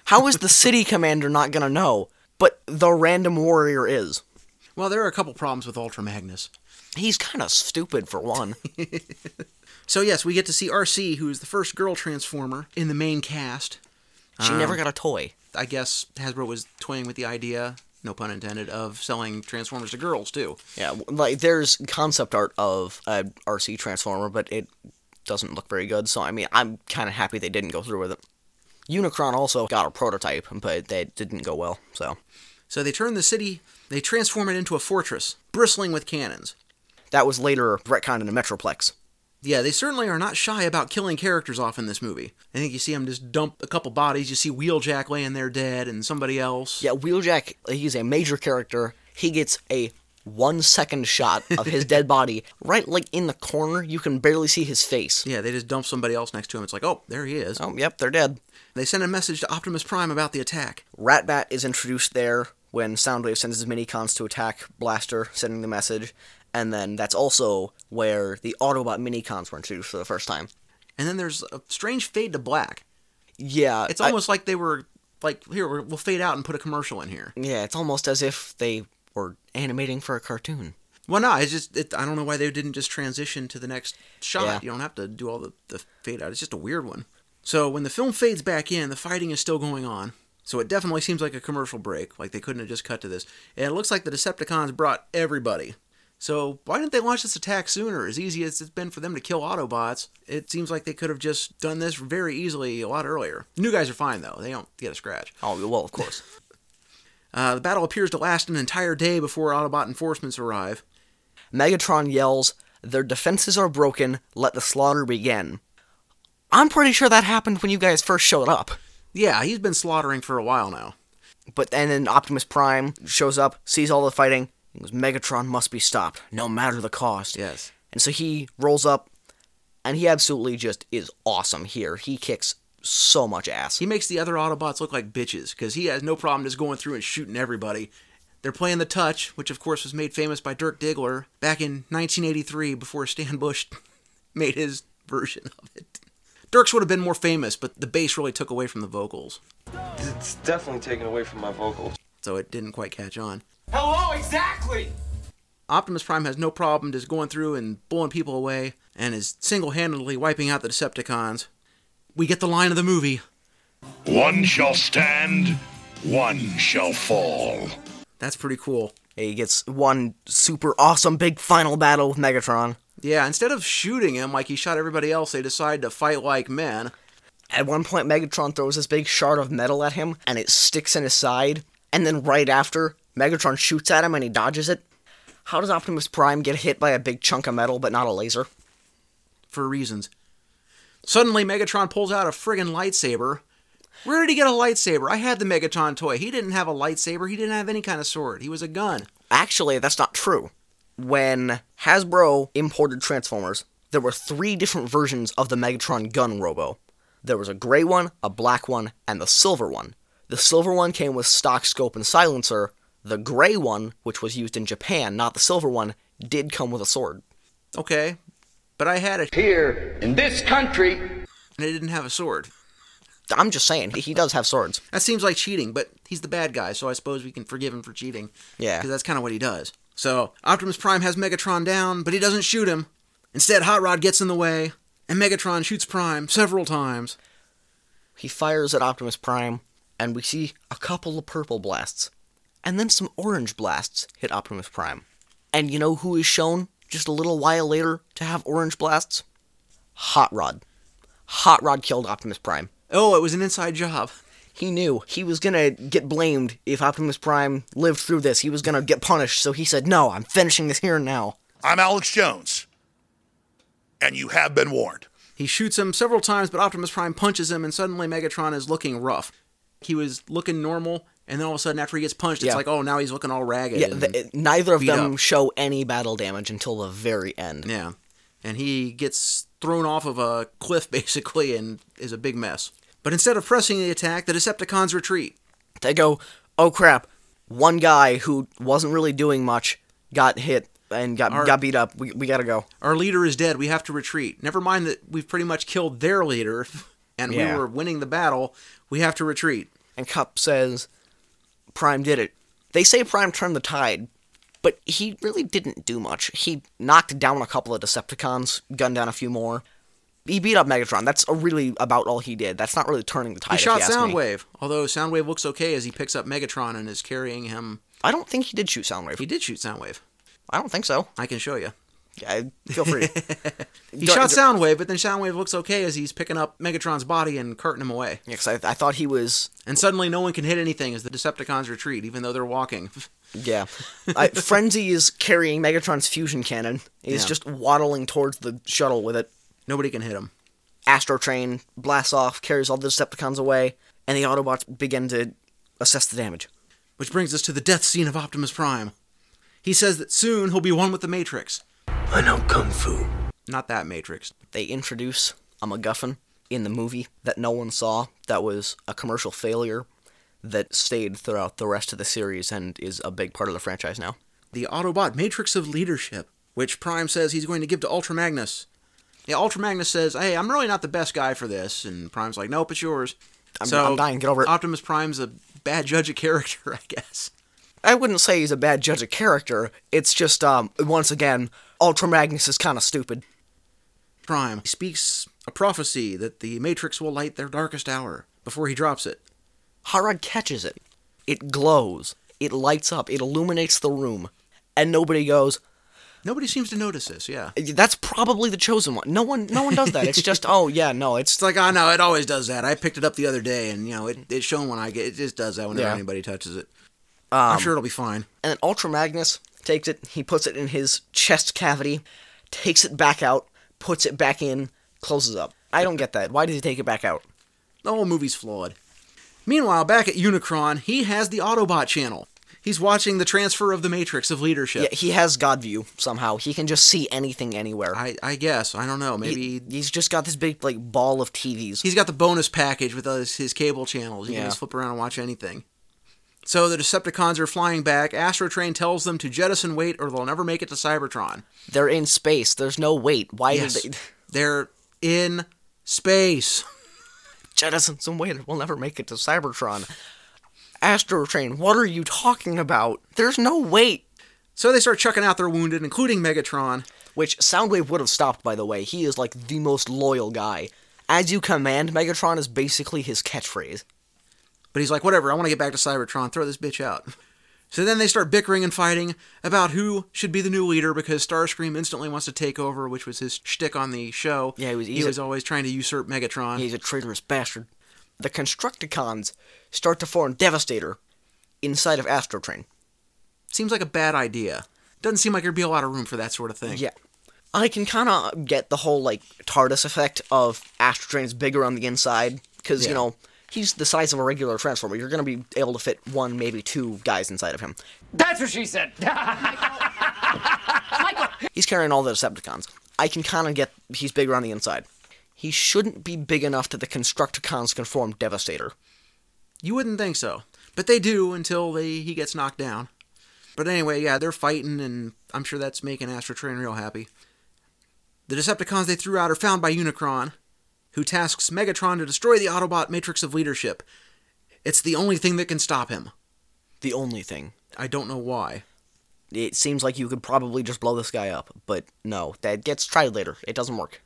[0.06, 2.08] How is the city commander not gonna know?
[2.38, 4.22] But the random warrior is.
[4.76, 6.50] Well, there are a couple problems with Ultra Magnus.
[6.96, 8.54] He's kind of stupid for one.
[9.88, 12.94] So yes, we get to see Arcee, who is the first girl Transformer in the
[12.94, 13.78] main cast.
[14.38, 15.32] She never um, got a toy.
[15.54, 19.96] I guess Hasbro was toying with the idea, no pun intended, of selling Transformers to
[19.96, 20.56] girls too.
[20.76, 24.68] Yeah, like there's concept art of a Arcee Transformer, but it
[25.24, 26.08] doesn't look very good.
[26.08, 28.20] So I mean, I'm kind of happy they didn't go through with it.
[28.88, 31.78] Unicron also got a prototype, but that didn't go well.
[31.92, 32.16] So
[32.68, 36.54] So they turn the city, they transform it into a fortress, bristling with cannons.
[37.11, 38.92] that was later retconned into Metroplex.
[39.42, 42.33] Yeah, they certainly are not shy about killing characters off in this movie.
[42.55, 44.31] I think you see them just dump a couple bodies.
[44.31, 46.83] You see Wheeljack laying there dead, and somebody else.
[46.83, 48.94] Yeah, Wheeljack, he's a major character.
[49.14, 49.92] He gets a
[50.24, 53.83] one second shot of his dead body right like in the corner.
[53.83, 55.24] You can barely see his face.
[55.27, 56.64] Yeah, they just dump somebody else next to him.
[56.64, 57.59] It's like, oh, there he is.
[57.61, 58.40] Oh, yep, they're dead.
[58.74, 60.85] They send a message to Optimus Prime about the attack.
[60.98, 66.14] Ratbat is introduced there when Soundwave sends his minicons to attack Blaster, sending the message.
[66.58, 70.48] And then that's also where the Autobot minicons were introduced for the first time.
[70.98, 72.84] And then there's a strange fade to black.
[73.36, 74.86] Yeah, It's I- almost like they were
[75.22, 77.32] like, here, we'll fade out and put a commercial in here.
[77.36, 80.74] yeah, it's almost as if they were animating for a cartoon.
[81.06, 83.66] Well, no, it's just it, I don't know why they didn't just transition to the
[83.68, 84.44] next shot.
[84.44, 84.58] Yeah.
[84.62, 86.30] You don't have to do all the, the fade out.
[86.32, 87.06] It's just a weird one.
[87.42, 90.12] So when the film fades back in, the fighting is still going on.
[90.44, 92.18] So it definitely seems like a commercial break.
[92.18, 93.24] Like they couldn't have just cut to this.
[93.56, 95.74] And it looks like the Decepticons brought everybody.
[96.18, 98.07] So why didn't they launch this attack sooner?
[98.07, 101.11] As easy as it's been for them to kill Autobots, it seems like they could
[101.11, 103.46] have just done this very easily a lot earlier.
[103.54, 105.33] The new guys are fine though; they don't get a scratch.
[105.42, 106.22] Oh, well, of course.
[107.35, 110.83] Uh, the battle appears to last an entire day before Autobot enforcements arrive.
[111.52, 115.61] Megatron yells, Their defenses are broken, let the slaughter begin.
[116.50, 118.70] I'm pretty sure that happened when you guys first showed up.
[119.12, 120.94] Yeah, he's been slaughtering for a while now.
[121.54, 124.48] But then Optimus Prime shows up, sees all the fighting,
[124.80, 127.36] goes, Megatron must be stopped, no matter the cost.
[127.36, 127.72] Yes.
[127.92, 129.08] And so he rolls up,
[129.84, 131.96] and he absolutely just is awesome here.
[131.96, 133.78] He kicks so much ass.
[133.78, 136.76] He makes the other Autobots look like bitches because he has no problem just going
[136.76, 137.90] through and shooting everybody.
[138.42, 141.84] They're playing the touch, which of course was made famous by Dirk Diggler back in
[141.88, 143.66] 1983 before Stan Bush
[144.34, 145.98] made his version of it.
[146.50, 149.40] Dirks would have been more famous, but the bass really took away from the vocals,
[149.98, 151.94] It's definitely taken away from my vocals.
[152.22, 153.42] so it didn't quite catch on.
[153.72, 154.90] Hello, exactly!
[155.68, 159.72] Optimus Prime has no problem just going through and blowing people away and is single
[159.72, 161.48] handedly wiping out the Decepticons.
[162.16, 163.20] We get the line of the movie.
[164.07, 165.48] One shall stand,
[166.02, 167.68] one shall fall.
[168.18, 168.92] That's pretty cool.
[169.14, 172.76] He gets one super awesome big final battle with Megatron.
[173.00, 176.48] Yeah, instead of shooting him like he shot everybody else, they decide to fight like
[176.48, 176.90] men.
[177.50, 180.96] At one point, Megatron throws this big shard of metal at him, and it sticks
[180.96, 181.64] in his side.
[181.92, 184.85] And then right after, Megatron shoots at him and he dodges it.
[185.44, 188.12] How does Optimus Prime get hit by a big chunk of metal but not a
[188.12, 188.46] laser?
[189.48, 190.09] for reasons.
[191.04, 193.40] Suddenly, Megatron pulls out a friggin' lightsaber.
[194.04, 195.11] Where did he get a lightsaber?
[195.11, 196.18] I had the Megatron toy.
[196.18, 197.28] He didn't have a lightsaber.
[197.28, 198.42] He didn't have any kind of sword.
[198.42, 199.07] He was a gun.
[199.31, 200.50] Actually, that's not true.
[200.96, 206.78] When Hasbro imported Transformers, there were three different versions of the Megatron gun robo.
[207.24, 209.94] There was a gray one, a black one, and the silver one.
[210.28, 212.72] The silver one came with stock scope and silencer.
[213.08, 216.82] The gray one, which was used in Japan, not the silver one, did come with
[216.82, 217.22] a sword.
[217.76, 218.16] Okay,
[218.76, 221.26] but I had it, Here, in this country, and
[221.58, 222.48] it didn't have a sword.
[223.34, 224.82] I'm just saying, he does have swords.
[224.92, 227.72] That seems like cheating, but he's the bad guy, so I suppose we can forgive
[227.72, 228.30] him for cheating.
[228.58, 228.78] Yeah.
[228.78, 229.72] Because that's kind of what he does.
[229.94, 232.86] So, Optimus Prime has Megatron down, but he doesn't shoot him.
[233.34, 234.72] Instead, Hot Rod gets in the way,
[235.08, 237.18] and Megatron shoots Prime several times.
[238.16, 239.60] He fires at Optimus Prime,
[239.98, 242.10] and we see a couple of purple blasts.
[242.68, 245.07] And then some orange blasts hit Optimus Prime.
[245.54, 249.22] And you know who is shown just a little while later to have orange blasts?
[249.94, 250.66] Hot Rod.
[251.28, 252.68] Hot Rod killed Optimus Prime.
[252.90, 254.11] Oh, it was an inside job.
[254.52, 258.40] He knew he was gonna get blamed if Optimus Prime lived through this.
[258.40, 261.38] He was gonna get punished, so he said, No, I'm finishing this here and now.
[261.64, 262.66] I'm Alex Jones,
[263.98, 265.07] and you have been warned.
[265.35, 268.98] He shoots him several times, but Optimus Prime punches him, and suddenly Megatron is looking
[268.98, 269.33] rough.
[269.81, 272.48] He was looking normal, and then all of a sudden, after he gets punched, it's
[272.48, 272.56] Yeah.
[272.56, 273.78] like, oh, now he's looking all ragged.
[273.80, 275.18] Yeah, and- neither of beat them up.
[275.18, 277.64] show any battle damage until the very end.
[277.66, 277.92] yeah.
[278.42, 282.72] And he gets thrown off of a cliff, basically, and is a big mess.
[283.02, 285.36] But instead of pressing the attack, the Decepticons retreat.
[285.82, 286.18] they go,
[286.58, 287.06] oh crap,
[287.48, 289.78] one guy who wasn't really doing much
[290.12, 291.94] got hit and got got beat up.
[291.96, 292.64] We, we gotta go.
[292.82, 293.56] Our leader is dead.
[293.58, 294.42] We have to retreat.
[294.42, 296.66] Never mind that we've pretty much killed their leader,
[297.18, 297.52] and Yeah.
[297.54, 298.54] we were winning the battle.
[298.90, 299.68] We have to retreat.
[299.96, 300.88] And Kup says,
[301.78, 302.34] Prime did it.
[302.72, 304.08] They say Prime turned the tide,
[304.62, 306.28] but he really didn't do much.
[306.34, 309.62] He knocked down a couple of Decepticons, gunned down a few more.
[310.26, 311.04] He beat up Megatron.
[311.04, 312.58] That's really about all he did.
[312.58, 313.60] That's not really turning the tide.
[313.60, 314.12] He shot you ask me.
[314.12, 317.78] Soundwave, although Soundwave looks okay as he picks up Megatron and is carrying him.
[318.02, 319.20] I don't think he did shoot Soundwave.
[319.20, 320.00] He did shoot Soundwave.
[320.50, 321.06] I don't think so.
[321.16, 321.72] I can show you.
[322.22, 323.09] Yeah, feel free.
[323.90, 327.57] He shot Soundwave, but then Soundwave looks okay as he's picking up Megatron's body and
[327.57, 328.20] carting him away.
[328.26, 331.02] Yeah, 'cause I, I thought he was And suddenly, no one can hit anything as
[331.04, 332.90] the Decepticons retreat, even though they're walking.
[333.35, 333.66] Yeah.
[334.16, 336.81] I, Frenzy is carrying Megatron's fusion cannon.
[337.02, 337.28] He's Yeah.
[337.28, 339.31] just waddling towards the shuttle with it.
[339.66, 340.31] Nobody can hit him.
[340.87, 343.74] Astro Train blasts off, carries all the Decepticons away,
[344.07, 345.33] and the Autobots begin to
[345.78, 346.48] assess the damage.
[346.96, 348.92] Which brings us to the death scene of Optimus Prime.
[349.61, 351.62] He says that soon he'll be one with the Matrix.
[352.12, 353.06] I know Kung Fu.
[353.48, 354.32] Not that Matrix.
[354.52, 356.16] They introduce a MacGuffin
[356.50, 359.86] in the movie that no one saw, that was a commercial failure
[360.42, 363.60] that stayed throughout the rest of the series and is a big part of the
[363.60, 364.16] franchise now.
[364.52, 368.66] The Autobot Matrix of Leadership, which Prime says he's going to give to Ultra Magnus.
[369.26, 371.84] Yeah, Ultra Magnus says, hey, I'm really not the best guy for this.
[371.84, 373.14] And Prime's like, nope, it's yours.
[373.60, 374.48] I'm- I'm dying, get over it.
[374.48, 375.30] Optimus Prime's a
[375.64, 377.30] bad judge of character, I guess.
[377.84, 379.70] I wouldn't say he's a bad judge of character.
[379.92, 383.22] It's just, um, once again, Ultra Magnus is kind of stupid.
[384.26, 389.06] Prime speaks a prophecy that the Matrix will light their darkest hour before he drops
[389.06, 389.20] it.
[389.84, 390.78] Hot Rod catches it.
[391.26, 392.14] It glows.
[392.40, 393.10] It lights up.
[393.10, 394.28] It illuminates the room.
[394.76, 395.60] And nobody goes,
[396.24, 397.52] Nobody seems to notice this, yeah.
[397.56, 399.04] that's probably the chosen one.
[399.06, 400.06] No one no one does that.
[400.08, 402.64] It's just, oh yeah, no, it's It's like, oh no, it always does that.
[402.64, 404.90] I picked it up the other day, and you know, it, it's shown when I
[404.90, 405.14] get it.
[405.14, 405.94] Just does that whenever Yeah.
[405.94, 406.68] anybody touches it.
[407.30, 408.26] Um, I'm sure it'll be fine.
[408.42, 409.38] and then Ultra Magnus
[409.68, 412.00] takes it, he puts it in his chest cavity,
[412.50, 413.46] takes it back out,
[413.78, 415.54] puts it back in, closes up.
[415.72, 416.33] I don't get that.
[416.33, 417.22] Why did he take it back out?
[417.85, 418.74] The whole movie's flawed.
[419.46, 422.26] Meanwhile, back at Unicron, he has the Autobot channel.
[422.61, 424.83] He's watching the transfer of the Matrix of leadership.
[424.83, 426.37] Yeah, he has God view somehow.
[426.38, 427.94] He can just see anything anywhere.
[427.96, 428.74] I, I guess.
[428.74, 429.16] I don't know.
[429.16, 431.81] Maybe He- he's just got this big like ball of TVs.
[431.83, 434.28] he's got the bonus package with his, his cable channels.
[434.28, 434.40] You Yeah.
[434.40, 435.64] can just flip around and watch anything.
[436.44, 438.14] So the Decepticons are flying back.
[438.14, 441.42] Astro Train tells them to jettison weight or they'll never make it to Cybertron.
[441.70, 442.55] They're in space.
[442.55, 443.33] There's no weight.
[443.35, 443.83] Why Yes.
[443.83, 443.98] did they?
[444.31, 444.70] They're
[445.03, 445.44] in
[445.85, 446.64] Space.
[447.55, 449.88] Jettisons and wait, we'll never make it to Cybertron.
[450.81, 453.01] Astro Train, what are you talking about?
[453.16, 454.05] There's no wait.
[454.55, 456.85] So they start chucking out their wounded, including Megatron.
[457.14, 458.85] Which Soundwave would have stopped, by the way.
[458.85, 460.68] He is like the most loyal guy.
[461.09, 463.83] As you command, Megatron is basically his catchphrase.
[464.72, 467.07] But he's like, whatever, I want to get back to Cybertron, throw this bitch out.
[467.70, 471.26] So then they start bickering and fighting about who should be the new leader because
[471.26, 474.54] Starscream instantly wants to take over, which was his shtick on the show.
[474.57, 476.59] Yeah, he was- he he's a- was always trying to usurp Megatron.
[476.61, 477.66] He's a traitorous bastard.
[478.18, 479.33] The Constructicons
[479.70, 480.98] start to form Devastator
[481.61, 482.64] inside of Astrotrain.
[483.52, 484.64] Seems like a bad idea.
[485.02, 486.78] Doesn't seem like there'd be a lot of room for that sort of thing.
[486.78, 486.90] Yeah.
[487.54, 491.64] I can kind of get the whole, like, TARDIS effect of Astro Train is bigger
[491.64, 492.88] on the inside, because, Yeah.
[492.88, 493.14] you know,
[493.50, 494.96] he's the size of a regular Transformer.
[494.96, 497.74] You're going to be able to fit one, maybe two guys inside of him.
[498.12, 498.92] That's what she said.
[501.52, 502.68] He's carrying all the Decepticons.
[502.98, 504.84] I can kind of get he's bigger on the inside.
[505.34, 508.72] He shouldn't be big enough that the Constructicons can form Devastator.
[509.62, 510.42] You wouldn't think so.
[510.74, 512.88] But they do until they, he gets knocked down.
[513.56, 517.08] But anyway, yeah, they're fighting, and I'm sure that's making Astro Train real happy.
[518.28, 520.32] The Decepticons they threw out are found by Unicron,
[520.98, 523.84] who tasks Megatron to destroy the Autobot Matrix of Leadership.
[524.64, 526.11] It's the only thing that can stop him.
[526.80, 527.52] The only thing.
[527.76, 528.64] I don't know why.
[529.30, 532.84] It seems like you could probably just blow this guy up, but no, that gets
[532.84, 533.37] tried later.
[533.46, 534.02] It doesn't work.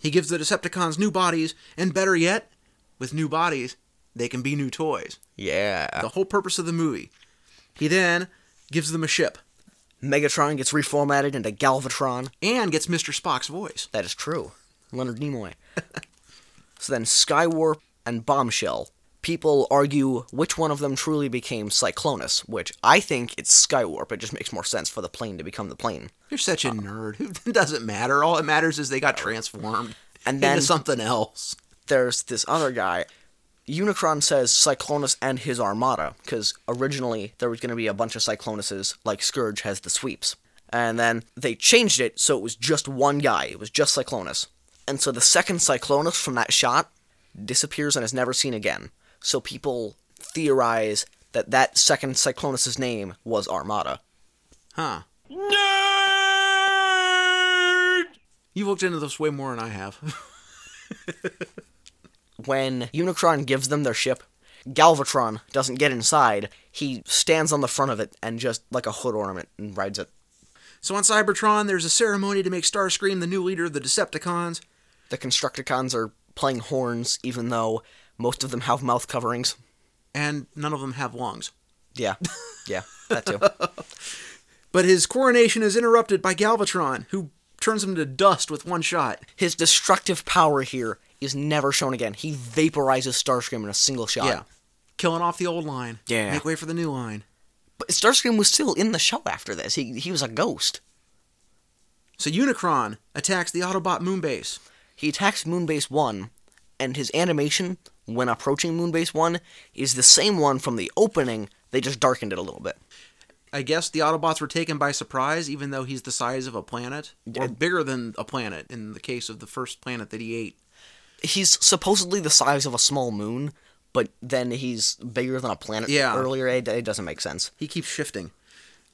[0.00, 2.50] He gives the Decepticons new bodies, and better yet,
[2.98, 3.76] with new bodies,
[4.16, 5.18] they can be new toys.
[5.36, 6.00] Yeah.
[6.00, 7.10] The whole purpose of the movie.
[7.74, 8.28] He then
[8.72, 9.36] gives them a ship,
[10.02, 12.30] Megatron gets reformatted into Galvatron.
[12.40, 13.14] and gets Mr.
[13.14, 13.88] Spock's voice.
[13.92, 14.52] That is true.
[14.92, 15.52] Leonard Nimoy.
[16.80, 18.90] so then Skywarp and Bombshell.
[19.22, 24.10] People argue which one of them truly became Cyclonus, which I think it's Skywarp.
[24.12, 26.10] It just makes more sense for the plane to become the plane.
[26.30, 27.38] You're such a nerd.
[27.46, 28.24] It doesn't matter.
[28.24, 31.54] All that matters is they got transformed And then- into something else.
[31.86, 33.04] There's this other guy.
[33.68, 38.16] Unicron says Cyclonus and his armada, because originally there was going to be a bunch
[38.16, 40.34] of Cyclonuses, like Scourge has the sweeps.
[40.72, 43.44] And then they changed it so it was just one guy.
[43.46, 44.46] It was just Cyclonus.
[44.90, 46.90] And so the second Cyclonus from that shot
[47.44, 48.90] disappears and is never seen again.
[49.20, 54.00] So people theorize that that second Cyclonus's name was Armada.
[54.72, 55.02] Huh.
[55.30, 55.44] Nerd!
[58.52, 59.96] You've looked into this way more than I have.
[62.44, 64.24] when Unicron gives them their ship,
[64.66, 66.48] Galvatron doesn't get inside.
[66.68, 70.00] He stands on the front of it and just like a hood ornament and rides
[70.00, 70.10] it.
[70.80, 74.60] so on Cybertron, there's a ceremony to make Starscream the new leader of the Decepticons.
[75.10, 77.82] The Constructicons are playing horns, even though
[78.18, 79.56] most of them have mouth coverings.
[80.14, 81.52] and none of them have lungs.
[81.94, 82.14] Yeah,
[82.66, 83.38] yeah, that too.
[84.72, 89.20] But his coronation is interrupted by Galvatron, who turns him to dust with one shot.
[89.36, 92.14] His destructive power here is never shown again.
[92.14, 94.26] He vaporizes Starscream in a single shot.
[94.26, 94.42] Yeah.
[94.96, 95.98] Killing off the old line.
[96.06, 96.32] Yeah.
[96.32, 97.24] Make way for the new line.
[97.78, 99.74] But Starscream was still in the show after this.
[99.74, 100.80] He he was a ghost.
[102.18, 104.58] So Unicron attacks the Autobot moonbase.
[105.00, 106.28] He attacks Moonbase 1,
[106.78, 109.40] and his animation when approaching Moonbase 1
[109.74, 112.76] is the same one from the opening, they just darkened it a little bit.
[113.50, 116.62] I guess the Autobots were taken by surprise, even though he's the size of a
[116.62, 120.36] planet, or bigger than a planet in the case of the first planet that he
[120.36, 120.58] ate.
[121.22, 123.54] He's supposedly the size of a small moon,
[123.94, 126.14] but then he's bigger than a planet Yeah.
[126.14, 126.46] earlier.
[126.46, 127.52] It, it doesn't make sense.
[127.56, 128.32] He keeps shifting.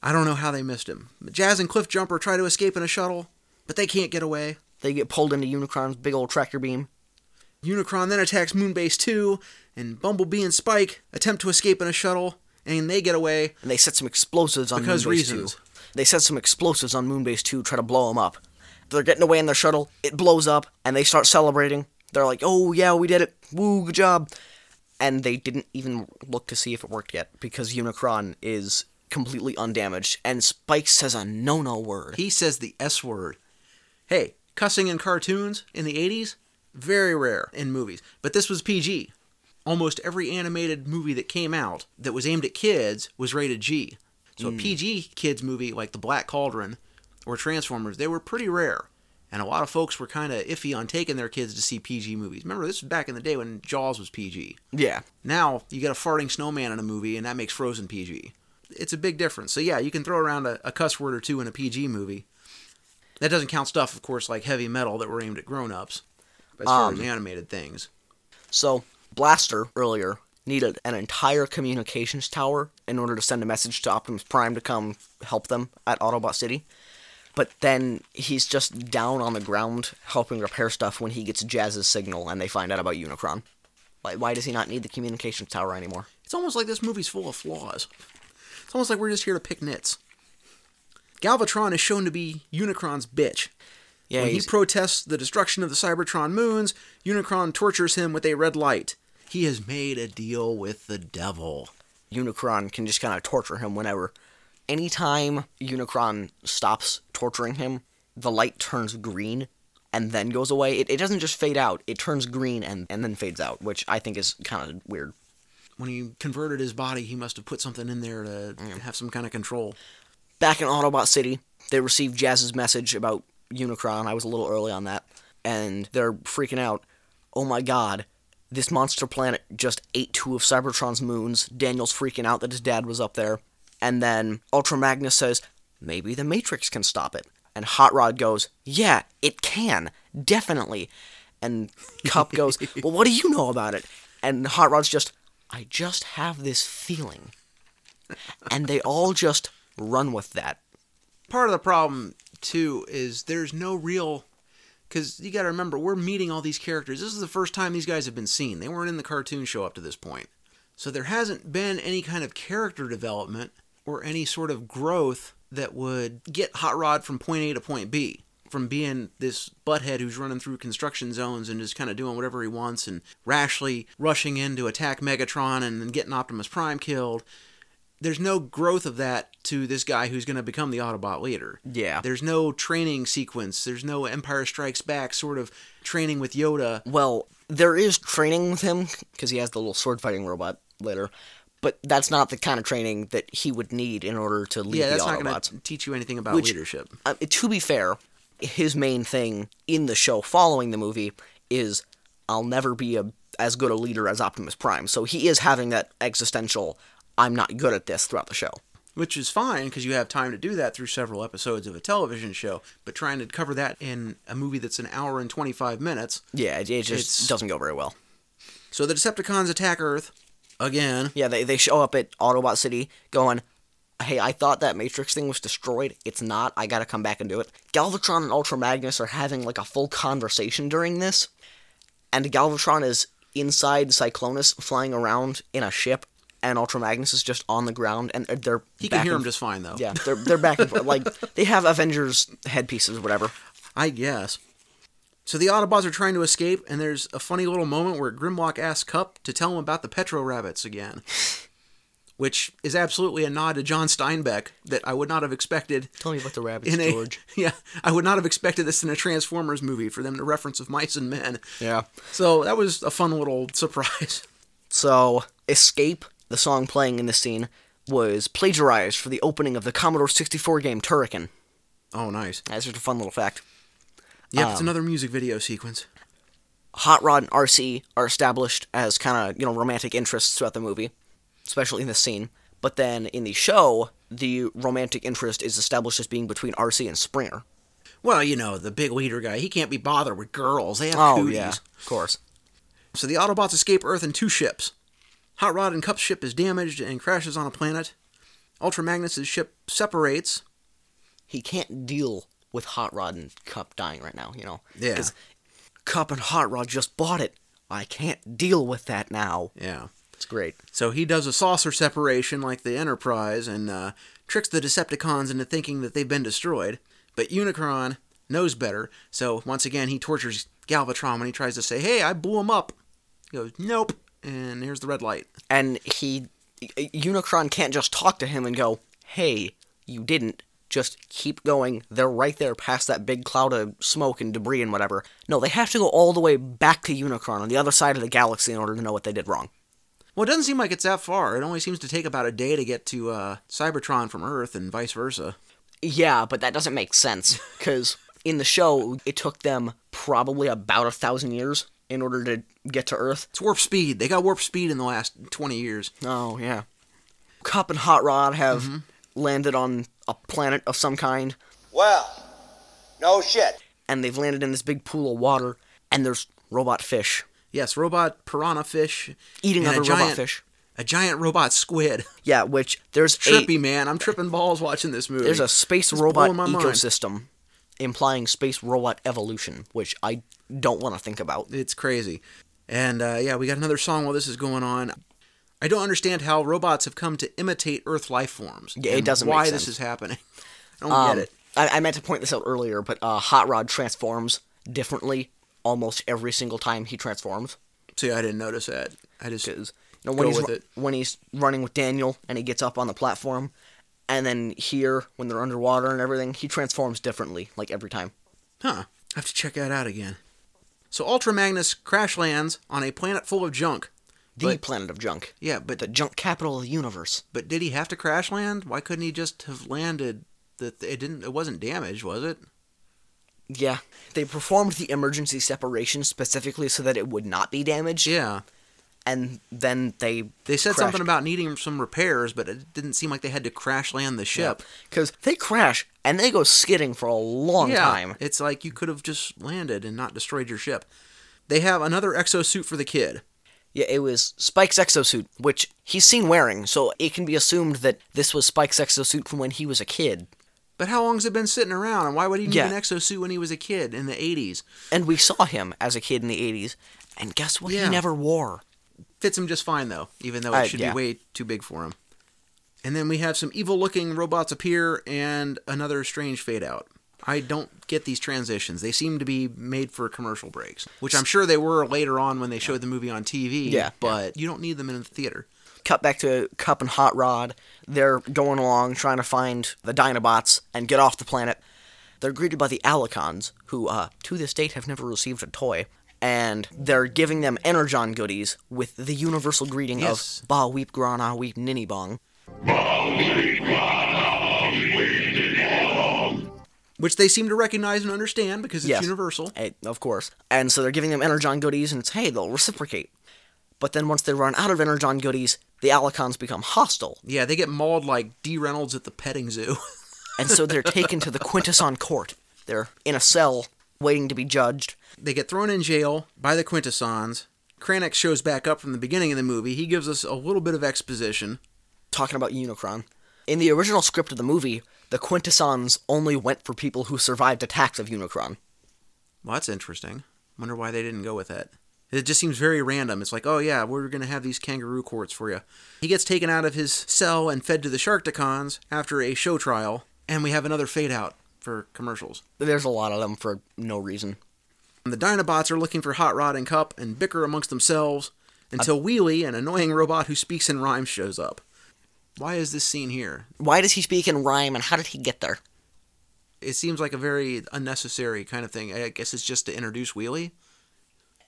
[0.04, 1.08] I don't know how they missed him.
[1.32, 3.28] Jazz and Cliffjumper try to escape in a shuttle,
[3.66, 4.58] but they can't get away.
[4.80, 6.88] They get pulled into Unicron's big old tractor beam.
[7.64, 9.40] Unicron then attacks Moonbase 2,
[9.76, 13.54] and Bumblebee and Spike attempt to escape in a shuttle, and they get away.
[13.62, 15.54] and they set some explosives on Because Moonbase reasons.
[15.54, 15.60] 2.
[15.94, 18.36] They set some explosives on Moonbase 2, try to blow them up.
[18.90, 21.86] They're getting away in their shuttle, it blows up, and they start celebrating.
[22.12, 23.34] They're like, oh yeah, we did it.
[23.52, 24.30] Woo, good job.
[25.00, 29.56] And they didn't even look to see if it worked yet, because Unicron is completely
[29.56, 32.16] undamaged, and Spike says a no-no word.
[32.16, 33.38] He says the S word.
[34.06, 36.34] Hey, cussing in cartoons in the 80s?
[36.74, 38.02] Very rare in movies.
[38.22, 39.12] But this was PG.
[39.64, 43.98] Almost every animated movie that came out that was aimed at kids was rated G.
[44.36, 44.56] So hmm.
[44.56, 46.76] a PG kids movie like The Black Cauldron
[47.24, 48.86] or Transformers, they were pretty rare.
[49.32, 51.78] And a lot of folks were kind of iffy on taking their kids to see
[51.80, 52.44] PG movies.
[52.44, 54.56] Remember, this was back in the day when Jaws was PG.
[54.72, 55.00] yeah.
[55.24, 58.32] Now you get a farting snowman in a movie, and that makes Frozen PG.
[58.70, 59.52] It's a big difference.
[59.52, 61.88] So yeah, you can throw around a, a cuss word or two in a PG
[61.88, 62.26] movie.
[63.20, 66.02] That doesn't count stuff, of course, like heavy metal that were aimed at grown-ups.
[66.58, 67.88] As far as animated things,
[68.50, 73.90] So, Blaster, earlier, needed an entire communications tower in order to send a message to
[73.90, 76.64] Optimus Prime to come help them at Autobot City.
[77.34, 81.86] But then he's just down on the ground helping repair stuff when he gets Jazz's
[81.86, 83.42] signal and they find out about Unicron.
[84.00, 86.06] Why does he not need the communications tower anymore?
[86.24, 87.88] It's almost like this movie's full of flaws.
[88.64, 89.98] It's almost like we're just here to pick nits.
[91.20, 93.48] Galvatron is shown to be Unicron's bitch.
[94.08, 96.74] Yeah, when he protests the destruction of the Cybertron moons,
[97.04, 98.94] Unicron tortures him with a red light.
[99.28, 101.70] He has made a deal with the devil.
[102.12, 104.12] Unicron can just kind of torture him whenever.
[104.68, 107.80] Anytime Unicron stops torturing him,
[108.16, 109.48] the light turns green
[109.92, 110.78] and then goes away.
[110.78, 113.84] It, it doesn't just fade out, it turns green and, and then fades out, which
[113.88, 115.14] I think is kind of weird.
[115.78, 119.10] When he converted his body, he must have put something in there to have some
[119.10, 119.74] kind of control.
[120.38, 124.06] Back in Autobot City, they receive Jazz's message about Unicron.
[124.06, 125.04] I was a little early on that.
[125.44, 126.84] And they're freaking out.
[127.34, 128.06] Oh my god,
[128.50, 131.46] this monster planet just ate two of Cybertron's moons.
[131.46, 133.40] Daniel's freaking out that his dad was up there.
[133.80, 135.42] And then Ultra Magnus says,
[135.80, 137.26] maybe the Matrix can stop it.
[137.54, 139.90] And Hot Rod goes, yeah, it can.
[140.24, 140.88] Definitely.
[141.42, 141.70] And
[142.06, 143.84] Kup goes, well, what do you know about it?
[144.22, 145.12] And Hot Rod's just,
[145.50, 147.32] I just have this feeling.
[148.50, 150.60] And they all just run with that.
[151.28, 154.24] Part of the problem, too, is there's no real.
[154.88, 157.00] Because you got to remember, we're meeting all these characters.
[157.00, 158.60] This is the first time these guys have been seen.
[158.60, 160.28] They weren't in the cartoon show up to this point.
[160.76, 163.52] So there hasn't been any kind of character development
[163.84, 167.90] or any sort of growth that would get Hot Rod from point A to point
[167.90, 168.22] B.
[168.48, 172.42] From being this butthead who's running through construction zones and just kind of doing whatever
[172.42, 177.24] he wants and rashly rushing in to attack Megatron and then getting Optimus Prime killed.
[178.00, 181.60] There's no growth of that to this guy who's going to become the Autobot leader.
[181.64, 182.00] Yeah.
[182.02, 183.64] There's no training sequence.
[183.64, 185.50] There's no Empire Strikes Back sort of
[185.82, 186.82] training with Yoda.
[186.84, 191.10] Well, there is training with him because he has the little sword fighting robot later,
[191.62, 194.80] but that's not the kind of training that he would need in order to lead
[194.80, 195.22] yeah, the that's not Autobots.
[195.24, 196.88] going to teach you anything about Which- leadership.
[197.06, 197.96] Uh, to be fair,
[198.40, 201.12] his main thing in the show following the movie
[201.48, 201.82] is
[202.28, 203.06] I'll never be a
[203.38, 204.86] as good a leader as Optimus Prime.
[204.86, 206.78] So he is having that existential
[207.18, 208.50] I'm not good at this throughout the show.
[208.94, 211.80] Which is fine because you have time to do that through several episodes of a
[211.80, 212.62] television show.
[212.84, 216.22] But trying to cover that in a movie that's an hour and 25 minutes.
[216.32, 217.94] Yeah, it, it just doesn't go very well.
[218.70, 220.12] So the Decepticons attack Earth
[220.58, 221.10] again.
[221.14, 223.42] Yeah, they, they show up at Autobot City going,
[224.02, 225.94] hey, I thought that Matrix thing was destroyed.
[226.04, 226.52] It's not.
[226.56, 227.50] I gotta come back and do it.
[227.72, 231.28] Galvatron and Ultra Magnus are having like a full conversation during this,
[232.12, 236.06] and Galvatron is inside Cyclonus flying around in a ship,
[236.46, 239.24] and Ultra Magnus is just on the ground, and uh, they're He can hear him
[239.24, 239.76] just fine, though.
[239.78, 240.84] Yeah, they're they're back and forth.
[240.84, 241.04] like
[241.34, 243.30] they have Avengers headpieces, or whatever.
[243.76, 244.38] I guess.
[245.24, 248.60] So the Autobots are trying to escape, and there's a funny little moment where Grimlock
[248.60, 251.02] asks Kup to tell him about the Petro Rabbits again.
[252.16, 256.12] Which is absolutely a nod to John Steinbeck that I would not have expected Tell
[256.12, 257.20] me about the rabbits, in a George.
[257.36, 257.50] yeah
[257.84, 260.70] I would not have expected this in a Transformers movie for them to reference of
[260.70, 261.40] mice and men.
[261.60, 261.82] Yeah.
[262.12, 264.26] So that was a fun little surprise.
[264.70, 267.48] So, Escape, the song playing in this scene,
[267.88, 271.28] was plagiarized for the opening of the Commodore 64 game Turrican.
[271.94, 272.40] Oh, nice.
[272.46, 273.42] That's just a fun little fact.
[274.32, 275.86] Yep, it's Um, another music video sequence.
[276.74, 280.60] Hot Rod and Arcee are established as kind of, you know, romantic interests throughout the
[280.60, 280.90] movie,
[281.46, 282.28] especially in this scene.
[282.60, 286.98] But then in the show, the romantic interest is established as being between Arcee and
[286.98, 287.44] Springer.
[288.02, 290.80] Well, you know, the big leader guy, he can't be bothered with girls.
[290.80, 291.36] They have Oh, cooties.
[291.36, 292.18] yeah, of course.
[292.94, 294.72] So the Autobots escape Earth in two ships.
[295.36, 297.94] Hot Rod and Kup's ship is damaged and crashes on a planet.
[298.60, 300.42] Ultra Magnus' ship separates.
[301.26, 304.60] He can't deal with Hot Rod and Kup dying right now, you know?
[304.78, 304.96] Yeah.
[304.96, 305.12] 'Cause
[305.84, 307.34] Kup and Hot Rod just bought it.
[307.70, 309.50] I can't deal with that now.
[309.54, 309.88] Yeah.
[310.14, 310.54] It's great.
[310.72, 313.92] So he does a saucer separation like the Enterprise and uh,
[314.26, 316.78] tricks the Decepticons into thinking that they've been destroyed.
[317.14, 321.80] But Unicron knows better, so once again he tortures Galvatron when he tries to say,
[321.80, 322.72] "Hey, I blew him up."
[323.30, 323.92] He goes, "Nope,"
[324.26, 325.26] and here's the red light.
[325.48, 326.26] and he
[326.60, 329.50] Unicron can't just talk to him and go, "Hey,
[329.86, 331.84] you didn't." Just keep going.
[331.90, 335.04] They're right there past that big cloud of smoke and debris and whatever.
[335.28, 337.94] No, they have to go all the way back to Unicron on the other side
[337.94, 339.48] of the galaxy in order to know what they did wrong.
[340.16, 341.36] Well, it doesn't seem like it's that far.
[341.36, 344.56] It only seems to take about a day to get to uh, Cybertron from Earth,
[344.56, 345.36] and vice versa.
[345.80, 350.88] Yeah, but that doesn't make sense because in the show it took them probably about
[350.88, 353.26] a thousand years in order to get to Earth.
[353.30, 353.98] It's warp speed.
[353.98, 355.90] They got warp speed in the last 20 years.
[356.04, 356.62] Oh yeah.
[357.42, 358.78] Kup and Hot Rod have mm-hmm.
[359.14, 361.36] landed on a planet of some kind.
[361.72, 362.24] Well,
[363.00, 363.62] no shit.
[363.88, 365.56] and they've landed in this big pool of water,
[365.92, 367.24] and there's robot fish
[367.56, 369.12] Yes, robot piranha fish
[369.42, 370.44] eating other a giant, robot fish.
[370.76, 372.04] a giant robot squid.
[372.22, 375.24] Yeah, which there's Trippy a man, I'm tripping balls watching this movie.
[375.24, 376.64] there's a space It's robot blowing my mind.
[376.64, 377.24] ecosystem
[377.78, 380.22] implying space robot evolution, which I
[380.60, 381.48] don't want to think about.
[381.50, 382.20] It's crazy.
[382.68, 384.92] And uh, yeah, we got another song while this is going on.
[385.62, 388.74] I don't understand how robots have come to imitate Earth life forms.
[388.76, 390.18] Yeah, it doesn't make Why this is happening?
[390.82, 391.32] I don't Um, get it.
[391.56, 394.40] I, I meant to point this out earlier, but uh, Hot Rod transforms
[394.70, 395.30] differently
[395.62, 397.56] almost every single time he transforms.
[397.96, 398.90] See, I didn't notice that.
[399.20, 399.54] I just you
[400.04, 400.64] know Go when he's with ru- it.
[400.74, 403.50] when he's running with Daniel and he gets up on the platform,
[404.08, 408.12] and then here when they're underwater and everything, he transforms differently like every time.
[408.60, 408.84] Huh.
[409.14, 410.16] I have to check that out again.
[410.96, 413.90] So Ultra Magnus crash lands on a planet full of junk.
[414.34, 417.22] The But- planet of junk, Yeah, but the junk capital of the universe.
[417.34, 418.64] but did he have to crash land?
[418.64, 420.24] Why couldn't he just have landed?
[420.56, 421.22] That it didn't.
[421.22, 422.38] It wasn't damaged, was it?
[423.46, 423.80] Yeah,
[424.14, 428.40] they performed the emergency separation specifically so that it would not be damaged, Yeah.
[429.04, 430.78] and then they They said crashed.
[430.78, 434.18] something about needing some repairs, but it didn't seem like they had to crash land
[434.18, 434.62] the ship.
[434.88, 438.14] because they crash and they go skidding for a long yeah, time.
[438.20, 440.84] It's like you could have just landed and not destroyed your ship.
[441.48, 443.22] They have another exosuit for the kid.
[443.74, 447.98] Yeah, it was Spike's exosuit, which he's seen wearing, so it can be assumed that
[448.14, 450.26] this was Spike's exosuit from when he was a kid.
[450.78, 452.06] But how long has it been sitting around?
[452.06, 452.68] And why would he need Yeah.
[452.68, 454.62] an exosuit when he was a kid in the 80s?
[454.92, 456.76] And we saw him as a kid in the 80s,
[457.16, 457.84] and guess what Yeah.
[457.84, 458.62] he never wore?
[459.20, 460.90] Fits him just fine, though, even though it Uh, should yeah.
[460.92, 461.94] be way too big for him.
[462.86, 466.86] And then we have some evil looking robots appear and another strange fade out.
[467.26, 468.80] I don't get these transitions.
[468.80, 472.38] They seem to be made for commercial breaks, which I'm sure they were later on
[472.38, 473.72] when they showed the movie on TV.
[473.72, 473.90] Yeah.
[473.98, 475.48] But you don't need them in the theater.
[475.84, 477.56] Cut back to Kup and Hot Rod.
[477.88, 481.58] They're going along trying to find the Dinobots and get off the planet.
[482.20, 485.86] They're greeted by the Alicons, who, uh, to this date, have never received a toy.
[486.22, 490.42] And they're giving them Energon goodies with the universal greeting Yes.
[490.42, 492.20] of Ba Weep Grana Weep Ninny Bong.
[496.98, 499.02] Which they seem to recognize and understand because it's Yes.
[499.02, 499.52] universal.
[499.54, 500.30] Eh, of course.
[500.50, 503.10] And so they're giving them Energon goodies, and it's, hey, they'll reciprocate.
[503.78, 507.18] But then once they run out of Energon goodies, the Alicons become hostile.
[507.22, 508.56] Yeah, they get mauled like D.
[508.56, 509.76] Reynolds at the petting zoo.
[510.38, 512.34] And so they're taken to the Quintesson court.
[512.66, 513.68] They're in a cell,
[514.02, 514.94] waiting to be judged.
[515.18, 517.46] they get thrown in jail by the Quintessons.
[517.80, 519.74] Kranix shows back up from the beginning of the movie.
[519.74, 521.58] He gives us a little bit of exposition.
[522.16, 523.04] Talking about Unicron.
[523.46, 527.62] In the original script of the movie, the Quintessons only went for people who survived
[527.62, 528.56] attacks of Unicron.
[529.44, 530.22] Well, that's interesting.
[530.58, 531.68] Wonder why they didn't go with that.
[532.10, 533.20] It just seems very random.
[533.20, 535.60] It's like, oh yeah, we're gonna have these kangaroo courts for you.
[536.00, 539.58] He gets taken out of his cell and fed to the Sharkticons after a show
[539.58, 542.42] trial, and we have another fade out for commercials.
[542.56, 544.36] There's a lot of them for no reason.
[545.04, 548.30] The Dinobots are looking for Hot Rod and Kup and bicker amongst themselves
[548.72, 551.60] until Wheelie, an annoying robot who speaks in rhymes, shows up.
[552.38, 553.46] Why is this scene here?
[553.58, 555.58] Why does he speak in rhyme and how did he get there?
[556.60, 558.92] It seems like a very unnecessary kind of thing.
[558.94, 560.52] I guess it's just to introduce Wheelie.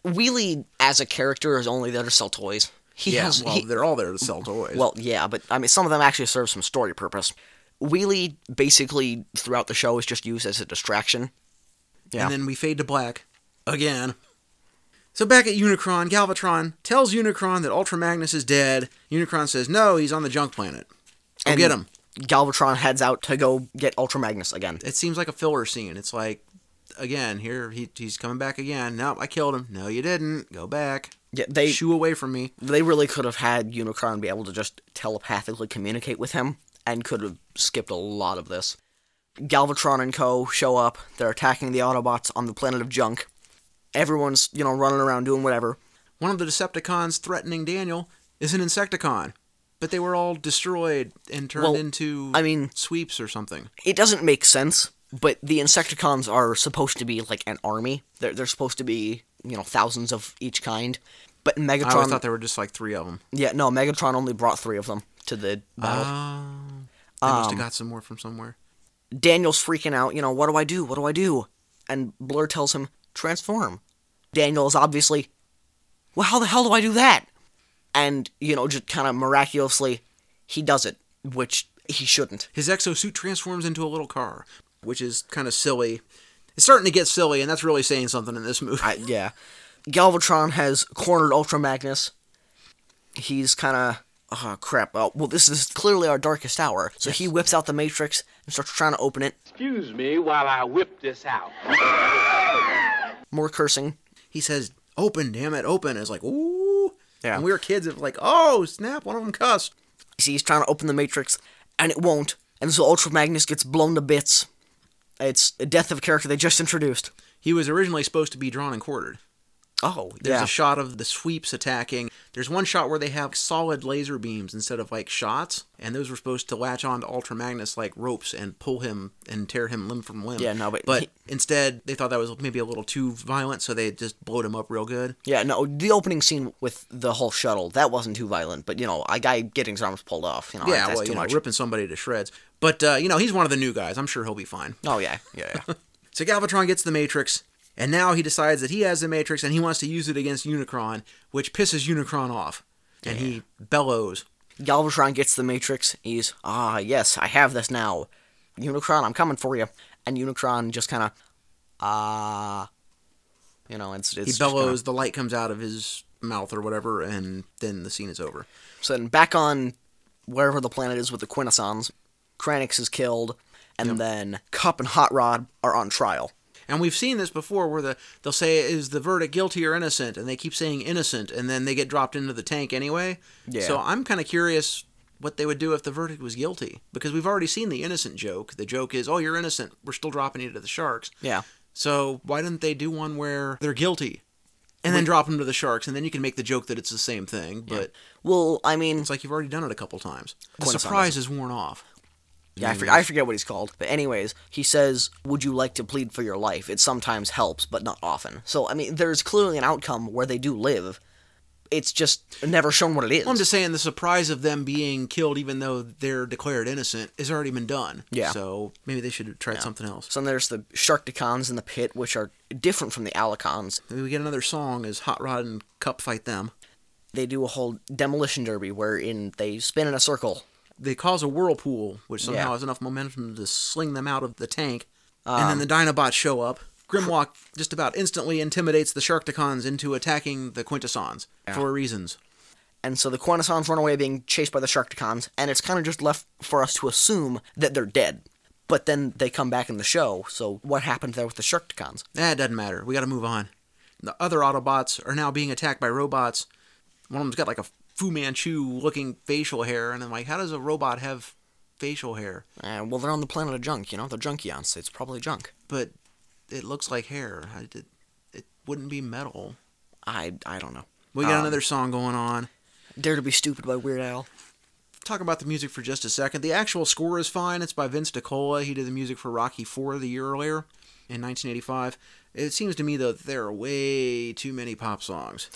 [0.05, 2.71] Wheelie, as a character, is only there to sell toys.
[2.95, 3.43] He yeah, has.
[3.43, 4.77] well, he- they're all there to sell toys.
[4.77, 7.33] well, yeah, but I mean, some of them actually serve some story purpose.
[7.81, 11.31] Wheelie, basically, throughout the show, is just used as a distraction.
[12.11, 12.25] Yeah.
[12.25, 13.25] And then we fade to black
[13.67, 14.15] again.
[15.19, 18.89] So back at Unicron, Galvatron tells Unicron that Ultra Magnus is dead.
[19.11, 20.87] Unicron says, no, he's on the junk planet.
[21.45, 21.89] Go And get him.
[22.21, 24.79] Galvatron heads out to go get Ultra Magnus again.
[24.85, 25.97] It seems like a filler scene.
[25.97, 26.47] It's like,
[26.97, 28.95] again, here, he, he's coming back again.
[28.95, 29.67] No, I killed him.
[29.69, 30.53] No, you didn't.
[30.53, 31.11] Go back.
[31.33, 32.53] Yeah, they Shoo away from me.
[32.63, 37.03] they really could have had Unicron be able to just telepathically communicate with him and
[37.03, 38.77] could have skipped a lot of this.
[39.41, 40.97] Galvatron and co show up.
[41.17, 43.27] They're attacking the Autobots on the planet of junk.
[43.99, 45.77] Everyone's, you know, running around doing whatever.
[46.19, 48.09] One of the Decepticons threatening Daniel
[48.41, 49.33] is an Insecticon.
[49.81, 53.69] But they were all destroyed and turned Well, into I mean- sweeps or something.
[53.85, 58.03] It doesn't make sense, but the Insecticons are supposed to be like an army.
[58.21, 60.99] They're, they're supposed to be, you know, thousands of each kind.
[61.45, 63.21] But Megatron, I always thought there were just like three of them.
[63.33, 66.05] yeah, no, Megatron only brought three of them to the battle.
[66.07, 66.53] Oh.
[67.21, 68.57] They must have Um, got some more from somewhere.
[69.17, 70.85] Daniel's freaking out, you know, what do I do?
[70.85, 71.47] What do I do?
[71.89, 73.81] And Blur tells him, transform.
[74.33, 75.29] Daniel is obviously,
[76.15, 77.27] well, how the hell do I do that?
[77.95, 80.01] And, you know, just kind of miraculously,
[80.47, 82.49] he does it, which he shouldn't.
[82.53, 84.45] His exosuit transforms into a little car,
[84.83, 86.01] which is kind of silly.
[86.55, 88.81] It's starting to get silly, and that's really saying something in this movie.
[88.83, 89.31] I, yeah.
[89.89, 92.11] Galvatron has cornered Ultra Magnus.
[93.15, 94.91] He's kind of, oh, crap.
[94.95, 96.93] Oh, well, this is clearly our darkest hour.
[96.99, 99.35] So he whips out the Matrix and starts trying to open it.
[99.49, 101.51] Excuse me while I whip this out.
[103.31, 103.97] More cursing.
[104.29, 106.93] He says, "Open, damn it, open!" It's like, ooh.
[107.23, 107.35] Yeah.
[107.35, 109.73] And we were kids, it was like, oh, snap, one of them cussed.
[110.19, 111.39] You See, he's trying to open the Matrix,
[111.79, 112.37] and it won't.
[112.61, 114.47] And so Ultra Magnus gets blown to bits.
[115.21, 117.11] It's a death of a character they just introduced.
[117.41, 119.19] He was originally supposed to be drawn and quartered.
[119.83, 120.45] Oh, There's yeah.
[120.45, 122.11] a shot of the sweeps attacking.
[122.33, 126.11] There's one shot where they have solid laser beams instead of like shots, and those
[126.11, 129.69] were supposed to latch on to Ultra Magnus like ropes and pull him and tear
[129.69, 130.41] him limb from limb.
[130.41, 133.63] Yeah, no, but but he- instead they thought that was maybe a little too violent,
[133.63, 135.15] so they just blowed him up real good.
[135.25, 138.87] yeah, no, the opening scene with the whole shuttle, that wasn't too violent, but, you
[138.87, 141.15] know, a guy getting his arms pulled off, you know, yeah, that's well, too you
[141.15, 141.33] know, much.
[141.33, 142.33] ripping somebody to shreds.
[142.61, 143.97] But uh, you know, he's one of the new guys.
[143.97, 144.75] I'm sure he'll be fine.
[144.85, 145.75] Oh, yeah, yeah, yeah.
[146.15, 147.45] So Galvatron gets the Matrix,
[147.79, 150.17] and now he decides that he has the Matrix and he wants to use it
[150.19, 152.63] against Unicron, which pisses Unicron off,
[153.05, 154.27] and he bellows.
[154.61, 155.97] Galvatron gets the Matrix.
[156.03, 158.09] He's, ah, yes, I have this now.
[158.59, 159.69] Unicron, I'm coming for you.
[160.05, 161.13] And Unicron just kind of,
[161.81, 162.69] ah,
[163.69, 166.53] you know, it's, it's He just kinda- bellows, the light comes out of his mouth
[166.53, 168.47] or whatever, and then the scene is over.
[168.81, 169.75] So then back on
[170.27, 171.93] wherever the planet is with the Quintessons,
[172.39, 173.37] Kranix is killed,
[173.79, 176.33] and then Kup and Hot Rod are on trial.
[176.69, 180.17] And we've seen this before where the they'll say is the verdict guilty or innocent
[180.17, 183.19] and they keep saying innocent and then they get dropped into the tank anyway.
[183.47, 183.63] Yeah.
[183.63, 184.85] So I'm kind of curious
[185.21, 188.17] what they would do if the verdict was guilty because we've already seen the innocent
[188.17, 188.55] joke.
[188.55, 189.73] The joke is, "Oh, you're innocent.
[189.85, 191.43] We're still dropping you to the sharks." Yeah.
[191.73, 194.23] So why didn't they do one where they're guilty
[194.85, 196.79] and then drop them to the sharks and then you can make the joke that
[196.79, 197.93] it's the same thing, but
[198.23, 200.35] Well, I mean, it's like you've already done it a couple times.
[200.59, 201.85] The surprise is worn off.
[202.61, 203.73] Yeah, I, for, I forget what he's called.
[203.79, 206.69] But anyways, he says, "Would you like to plead for your life?
[206.71, 210.39] It sometimes helps, but not often." So I mean, there's clearly an outcome where they
[210.39, 211.01] do live.
[211.71, 213.25] It's just never shown what it is.
[213.25, 217.11] Well, I'm just saying the surprise of them being killed, even though they're declared innocent,
[217.19, 218.05] has already been done.
[218.11, 218.31] Yeah.
[218.31, 220.07] So maybe they should have tried something else.
[220.11, 223.83] so then there's the Shark Sharkticons in the pit, which are different from the Alicons.
[223.91, 226.53] Maybe we get another song as Hot Rod and Kup fight them.
[227.13, 230.45] They do a whole demolition derby wherein they spin in a circle.
[230.79, 232.53] They cause a whirlpool, which somehow Yeah.
[232.53, 234.87] has enough momentum to sling them out of the tank.
[235.27, 236.61] Um, and then the Dinobots show up.
[236.89, 242.17] Grimlock just about instantly intimidates the Sharkticons into attacking the Quintessons for reasons.
[242.83, 245.85] And so the Quintessons run away being chased by the Sharkticons, and it's kind of
[245.85, 248.23] just left for us to assume that they're dead.
[248.69, 252.05] But then they come back in the show, so what happened there with the Sharkticons?
[252.15, 252.85] That doesn't matter.
[252.85, 253.49] We got to move on.
[254.01, 256.47] The other Autobots are now being attacked by robots.
[257.09, 257.65] One of them's got like a
[257.99, 261.35] Fu Manchu looking facial hair, and I'm like, how does a robot have
[261.79, 262.45] facial hair?
[262.63, 264.07] Uh, well, they're on the planet of junk, you know?
[264.07, 264.77] They're junkions.
[264.77, 265.53] It's probably junk.
[265.67, 265.91] But
[266.49, 267.49] it looks like hair.
[267.57, 267.87] I did,
[268.33, 269.57] it wouldn't be metal.
[270.07, 270.85] I, I don't know.
[271.13, 272.49] We got Um, another song going on.
[273.01, 274.27] Dare to be Stupid by Weird Al.
[275.05, 276.43] Talk about the music for just a second.
[276.43, 277.63] The actual score is fine.
[277.63, 278.63] It's by Vince DiCola.
[278.63, 280.67] He did the music for Rocky IV the year earlier
[281.09, 281.99] in 1985.
[282.35, 285.51] It seems to me though that there are way too many pop songs.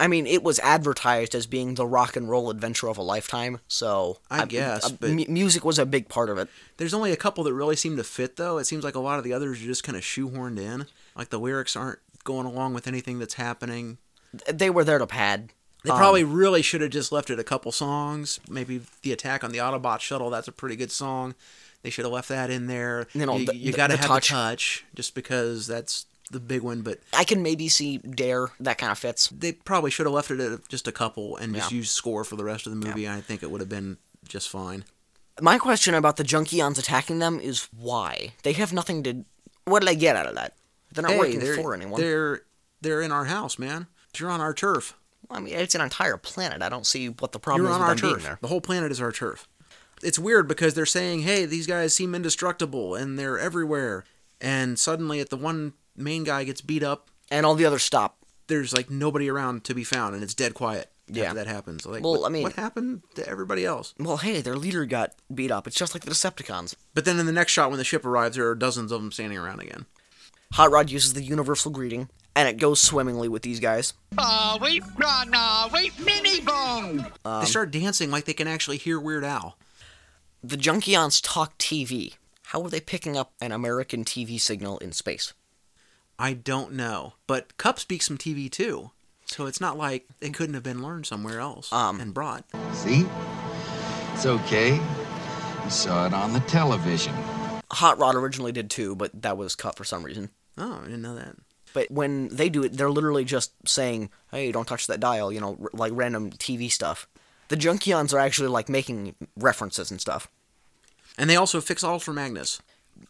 [0.00, 3.58] I mean, it was advertised as being the rock and roll adventure of a lifetime,
[3.66, 4.96] so I guess, uh,
[5.28, 6.48] music was a big part of it.
[6.76, 8.58] There's only a couple that really seem to fit though.
[8.58, 10.86] It seems like a lot of the others are just kind of shoehorned in.
[11.16, 13.98] Like the lyrics aren't going along with anything that's happening.
[14.52, 15.50] They were there to pad.
[15.84, 18.38] They Um, probably really should have just left it a couple songs.
[18.48, 20.28] Maybe the attack on the Autobot shuttle.
[20.30, 21.34] That's a pretty good song.
[21.82, 23.06] They should have left that in there.
[23.14, 24.28] You know, you, you got to have touch.
[24.28, 26.82] touch, just because that's the big one.
[26.82, 28.48] But I can maybe see Dare.
[28.60, 29.28] That kind of fits.
[29.28, 31.78] they probably should have left it at just a couple and just Yeah.
[31.78, 33.08] used score for the rest of the movie.
[33.08, 34.84] I think it would have been just fine.
[35.40, 38.32] My question about the Junkions attacking them is why?
[38.42, 39.24] They have nothing to.
[39.66, 40.54] What did I get out of that?
[40.92, 42.00] They're not hey, working they're, for anyone.
[42.00, 42.42] They're
[42.80, 43.86] they're in our house, man.
[44.16, 44.94] You're on our turf.
[45.30, 46.62] I mean, it's an entire planet.
[46.62, 48.22] I don't see what the problem You're is on with our turf.
[48.22, 48.38] there.
[48.40, 49.46] The whole planet is our turf.
[50.02, 54.04] It's weird because they're saying, "Hey, these guys seem indestructible and they're everywhere,"
[54.40, 58.16] and suddenly, at the one main guy gets beat up, And all the others stop.
[58.46, 60.90] there's like nobody around to be found, and it's dead quiet.
[61.10, 61.32] Yeah.
[61.32, 61.86] that happens.
[61.86, 63.94] Like, Well, what, I mean- what happened to everybody else?
[63.98, 65.66] Well, hey, their leader got beat up.
[65.66, 66.74] It's just like the Decepticons.
[66.92, 69.10] But then in the next shot, when the ship arrives, there are dozens of them
[69.10, 69.86] standing around again.
[70.52, 73.94] Hot Rod uses the universal greeting, and it goes swimmingly with these guys.
[74.18, 75.32] Oh, we run,
[75.72, 77.06] we mini bone.
[77.24, 79.56] Um, they start dancing like they can actually hear Weird Al.
[80.44, 82.14] The Junkions talk TV.
[82.44, 85.32] How are they picking up an American TV signal in space?
[86.18, 88.90] I don't know, but Kup speaks some TV too,
[89.26, 92.44] so it's not like it couldn't have been learned somewhere else Um, and brought.
[92.72, 93.06] See?
[94.14, 94.74] It's okay.
[95.64, 97.14] You saw it on the television.
[97.70, 100.30] Hot Rod originally did too, but that was cut for some reason.
[100.56, 101.36] Oh, I didn't know that.
[101.74, 105.38] But when they do it, they're literally just saying, "Hey, don't touch that dial," you
[105.40, 107.06] know, r- like random TV stuff.
[107.48, 110.28] The Junkions are actually like making references and stuff.
[111.18, 112.60] And they also fix all for Magnus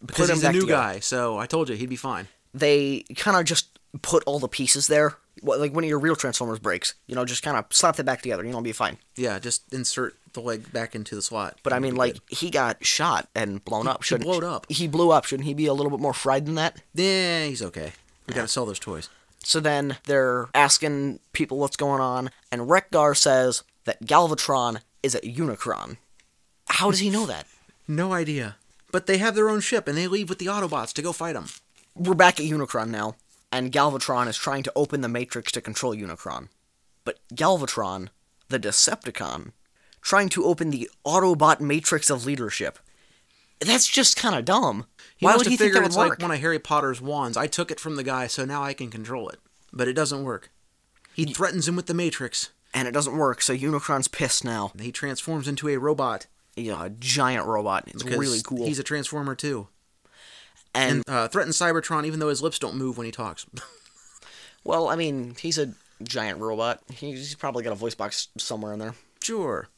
[0.04, 0.82] because him he's a new together.
[0.94, 0.98] guy.
[1.00, 2.28] So I told you he'd be fine.
[2.54, 5.16] They kind of just put all the pieces there.
[5.42, 8.42] Like when your real Transformers breaks, you know, just kind of slap it back together.
[8.42, 8.98] You know, it'll be fine.
[9.16, 11.58] Yeah, just insert the leg back into the slot.
[11.62, 14.02] But I mean, like he got shot and blown up.
[14.02, 14.66] he Shouldn't blowed up.
[14.68, 15.24] He blew up.
[15.24, 16.82] Shouldn't he be a little bit more fried than that?
[16.94, 17.92] yeah, he's okay.
[18.26, 19.08] We gotta sell those toys.
[19.44, 25.20] So then they're asking people what's going on, and Wreck-Gar says that Galvatron is a
[25.20, 25.96] Unicron.
[26.66, 27.46] How does he know that?
[27.86, 28.56] No idea.
[28.90, 31.34] But they have their own ship, and they leave with the Autobots to go fight
[31.34, 31.46] them.
[31.94, 33.16] We're back at Unicron now,
[33.50, 36.48] and Galvatron is trying to open the Matrix to control Unicron.
[37.04, 38.08] But Galvatron,
[38.48, 39.52] the Decepticon,
[40.00, 42.78] trying to open the Autobot Matrix of leadership.
[43.60, 44.86] That's just kind of dumb.
[45.16, 46.10] He Why would he think that would it's work?
[46.10, 47.36] like one of Harry Potter's wands.
[47.36, 49.40] I took it from the guy, so now I can control it.
[49.72, 50.52] But it doesn't work.
[51.14, 52.50] He threatens him with the Matrix.
[52.74, 54.70] and it doesn't work, so Unicron's pissed now.
[54.78, 56.26] He transforms into a robot.
[56.54, 57.84] Yeah, a giant robot.
[57.88, 58.66] It's because really cool.
[58.66, 59.68] He's a transformer too,
[60.78, 63.46] and and uh, threatens Cybertron even though his lips don't move when he talks.
[64.64, 65.72] well, I mean, he's a
[66.02, 66.80] giant robot.
[66.92, 68.94] He's probably got a voice box somewhere in there.
[69.22, 69.68] sure.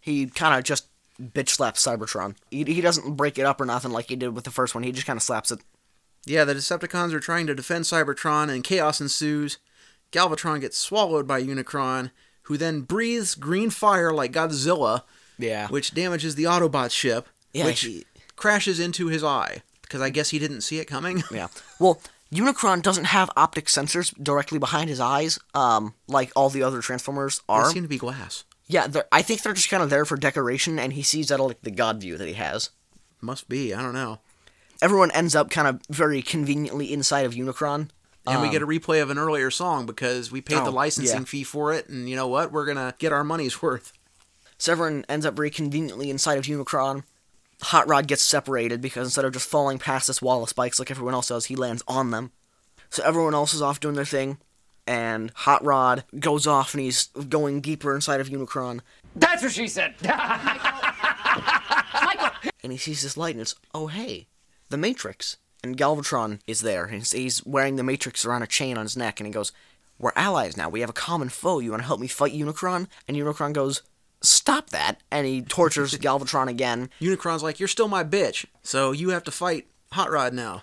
[0.00, 0.86] He kind of just
[1.20, 2.36] bitch slaps Cybertron.
[2.50, 4.84] He, he doesn't break it up or nothing like he did with the first one.
[4.84, 5.60] He just kind of slaps it.
[6.26, 9.56] Yeah, the Decepticons are trying to defend Cybertron, and chaos ensues.
[10.12, 12.10] Galvatron gets swallowed by Unicron,
[12.42, 15.04] who then breathes green fire like Godzilla,
[15.38, 15.68] Yeah.
[15.68, 18.04] which damages the Autobot ship, Yeah, which he-
[18.36, 19.62] crashes into his eye.
[19.94, 21.22] Because I guess he didn't see it coming.
[21.30, 21.46] Yeah.
[21.78, 22.00] Well,
[22.32, 27.38] Unicron doesn't have optic sensors directly behind his eyes, um, like all the other Transformers
[27.46, 27.70] They are.
[27.70, 28.42] seem to be glass.
[28.66, 31.62] Yeah, I think they're just kind of there for decoration, and he sees that like
[31.62, 32.70] the god view that he has.
[33.20, 33.72] Must be.
[33.72, 34.18] I don't know.
[34.82, 37.90] Everyone ends up kind of very conveniently inside of Unicron.
[38.26, 40.72] And we Um, get a replay of an earlier song because we paid Oh, the
[40.72, 41.24] licensing yeah.
[41.24, 42.50] fee for it, and you know what?
[42.50, 43.92] We're gonna get our money's worth.
[44.58, 47.04] So everyone ends up very conveniently inside of Unicron.
[47.62, 50.90] Hot Rod gets separated because instead of just falling past this wall of spikes like
[50.90, 52.32] everyone else does, he lands on them.
[52.90, 54.38] So everyone else is off doing their thing,
[54.86, 58.80] and Hot Rod goes off and he's going deeper inside of Unicron,
[59.16, 59.94] That's what she said.
[62.62, 64.26] and he sees this light and it's, oh hey,
[64.70, 65.36] the Matrix.
[65.62, 68.98] And Galvatron is there, and he's- he's wearing the Matrix around a chain on his
[68.98, 69.50] neck, and he goes,
[69.98, 72.86] We're allies now, we have a common foe, you wanna help me fight Unicron?
[73.08, 73.82] And Unicron goes,
[74.44, 75.00] Stop that!
[75.10, 79.30] And he tortures Galvatron again, Unicron's like, "You're still my bitch, so you have to
[79.30, 80.62] fight Hot Rod now."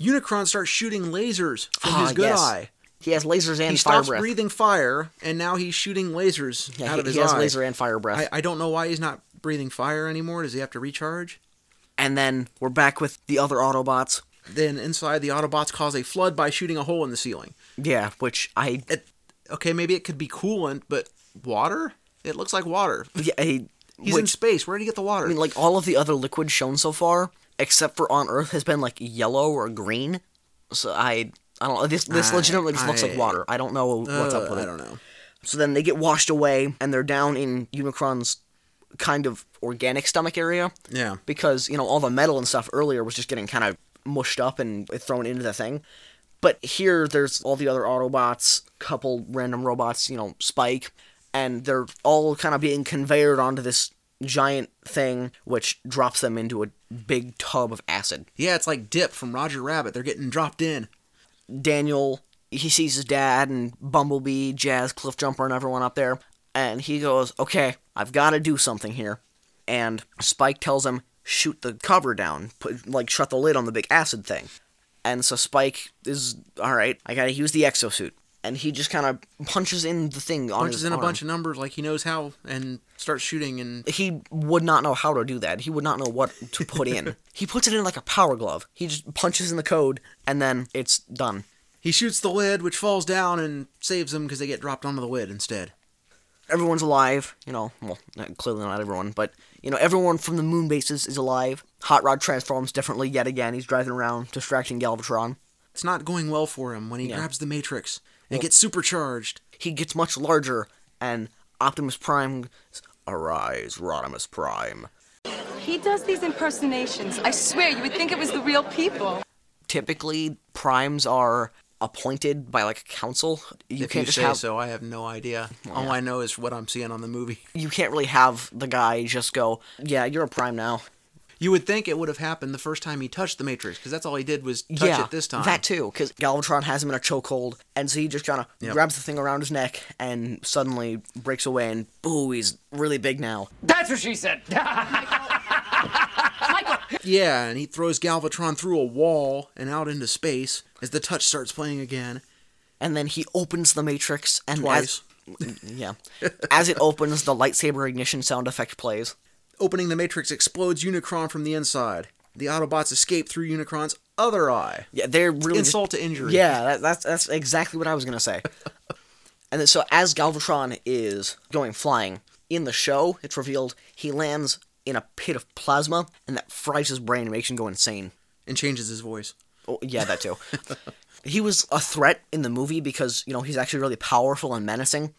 [0.00, 2.38] Unicron starts shooting lasers from Ah, his good yes.
[2.40, 2.70] eye.
[3.00, 3.70] He has lasers and fire breath.
[3.70, 4.20] he fire stops breath.
[4.20, 7.38] breathing fire, and now he's shooting lasers Yeah, out he, of his he has eye.
[7.38, 8.28] laser and fire breath.
[8.32, 10.42] I, I don't know why he's not breathing fire anymore.
[10.42, 11.40] Does he have to recharge?
[11.96, 14.22] And then we're back with the other Autobots.
[14.48, 17.54] Then inside, the Autobots cause a flood by shooting a hole in the ceiling.
[17.76, 19.06] Yeah, which I It,
[19.50, 21.08] okay, maybe it could be coolant, but
[21.44, 21.92] water?
[22.26, 23.06] It looks like water.
[23.14, 23.66] yeah, I,
[24.02, 24.66] He's which, in space.
[24.66, 25.24] Where did he get the water?
[25.24, 28.50] I mean, like all of the other liquids shown so far, except for on Earth,
[28.50, 30.20] has been like yellow or green.
[30.72, 31.86] So I, I don't know.
[31.86, 33.44] This this I- legitimately just looks like water.
[33.48, 34.62] I don't know what's up Uh, with it.
[34.62, 34.98] I don't know.
[35.44, 38.38] So then they get washed away, and they're down in Unicron's
[38.98, 41.16] kind of organic stomach area Yeah.
[41.26, 44.40] because you know all the metal and stuff earlier was just getting kind of mushed
[44.40, 45.82] up and thrown into the thing.
[46.42, 50.92] But here, there's all the other Autobots, couple random robots, you know, Spike,
[51.36, 56.62] and they're all kind of being conveyed onto this giant thing, which drops them into
[56.62, 58.24] a big tub of acid.
[58.36, 59.92] Yeah, it's like Dip from Roger Rabbit.
[59.92, 60.88] They're getting dropped in.
[61.60, 62.20] Daniel,
[62.50, 66.18] he sees his dad and Bumblebee, Jazz, Cliffjumper, and everyone up there,
[66.54, 69.20] and he goes, "Okay, I've got to do something here."
[69.68, 73.72] And Spike tells him, "Shoot the cover down, put like shut the lid on the
[73.72, 74.48] big acid thing."
[75.04, 76.98] And so Spike is all right.
[77.04, 78.12] I gotta use the exosuit,
[78.46, 81.28] and he just kind of punches in the thing on Punches in a bunch of
[81.28, 85.24] numbers like he knows how and starts shooting and He would not know how to
[85.24, 85.60] do that.
[85.62, 87.16] He would not know what to put in.
[87.32, 88.66] he puts it in like a power glove.
[88.72, 91.44] He just punches in the code, and then it's done.
[91.80, 95.00] he shoots the lid which falls down and saves them because they get dropped onto
[95.00, 95.72] the lid instead.
[96.48, 97.34] everyone's alive.
[97.46, 99.32] You know, well, not- clearly not everyone, but
[99.62, 101.64] you know, everyone from the moon bases is alive.
[101.82, 103.52] Hot Rod transforms differently yet again.
[103.54, 105.36] He's driving around, distracting Galvatron.
[105.74, 107.16] It's not going well for him when he Yeah.
[107.16, 108.00] grabs the Matrix
[108.30, 109.40] and gets supercharged.
[109.58, 110.68] He gets much larger,
[111.00, 111.28] and
[111.60, 112.48] Optimus Prime,
[113.06, 114.88] arise, Rodimus Prime.
[115.60, 117.18] He does these impersonations.
[117.20, 119.22] I swear, you would think it was the real people.
[119.68, 123.40] Typically, primes are appointed by like a council.
[123.68, 124.36] You if can't you just say have.
[124.36, 125.50] so, I have no idea.
[125.68, 127.40] Oh, All I know is what I'm seeing on the movie.
[127.52, 130.82] You can't really have the guy just go, "Yeah, you're a prime now."
[131.38, 133.92] You would think it would have happened the first time he touched the Matrix because
[133.92, 135.44] that's all he did was touch yeah, it this time.
[135.44, 138.46] that too, because Galvatron has him in a chokehold, and so he just kind of
[138.60, 138.72] Yep.
[138.72, 143.20] grabs the thing around his neck and suddenly breaks away, and boo, he's really big
[143.20, 143.48] now.
[143.62, 144.40] That's what she said.
[147.02, 151.24] Yeah, and he throws Galvatron through a wall and out into space, As the touch
[151.24, 152.20] starts playing again.
[152.80, 155.02] And then he opens the Matrix and Twice.
[155.40, 155.92] As, yeah.
[156.50, 159.14] as it opens, the lightsaber ignition sound effect plays.
[159.58, 162.08] Opening the Matrix explodes Unicron from the inside.
[162.34, 164.86] The Autobots escape through Unicron's other eye.
[164.92, 166.34] Yeah, they're really insult to injury.
[166.34, 168.42] Yeah, that, that's that's exactly what I was gonna say.
[169.50, 174.58] and then, so as Galvatron is going flying in the show, it's revealed he lands
[174.84, 178.12] in a pit of plasma, and that fries his brain and makes him go insane.
[178.46, 179.34] And changes his voice.
[179.66, 180.36] Oh, yeah, that too.
[181.24, 184.64] he was a threat in the movie because you know he's actually really powerful and
[184.64, 185.14] menacing.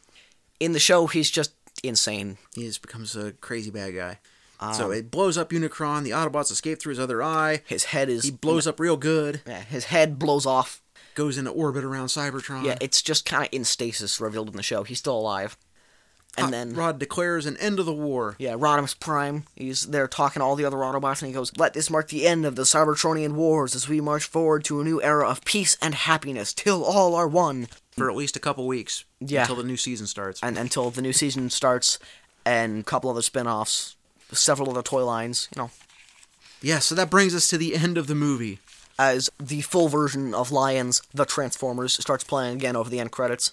[0.60, 1.54] In the show, he's just
[1.84, 2.38] insane.
[2.56, 4.20] He just becomes a crazy bad guy.
[4.60, 6.04] Um, so it blows up Unicron.
[6.04, 7.62] The Autobots escape through his other eye.
[7.68, 9.42] His head is He blows up real good.
[9.46, 10.82] Yeah, his head blows off.
[11.16, 12.64] Goes into orbit around Cybertron.
[12.64, 14.84] Yeah, it's just kind of in stasis revealed in the show.
[14.84, 15.58] He's still alive.
[16.38, 18.36] And Hot then Rod declares an end of the war.
[18.38, 19.46] Yeah, Rodimus Prime.
[19.56, 22.28] He's there talking to all the other Autobots, and he goes, "Let this mark the
[22.28, 25.76] end of the Cybertronian wars as we march forward to a new era of peace
[25.82, 27.68] and happiness till all are one."
[27.98, 29.04] For at least a couple weeks.
[29.20, 29.42] Yeah.
[29.42, 30.40] Until the new season starts.
[30.44, 31.98] And until the new season starts,
[32.46, 33.96] and a couple other spin-offs,
[34.32, 35.72] several other toy lines, you know,
[36.62, 38.60] Yeah, so that brings us to the end of the movie.
[39.00, 43.52] as the full version of Lions, the Transformers, starts playing again over the end credits.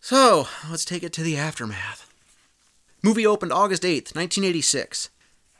[0.00, 2.10] So, let's take it to the aftermath.
[3.02, 5.10] Movie opened August 8th, 1986.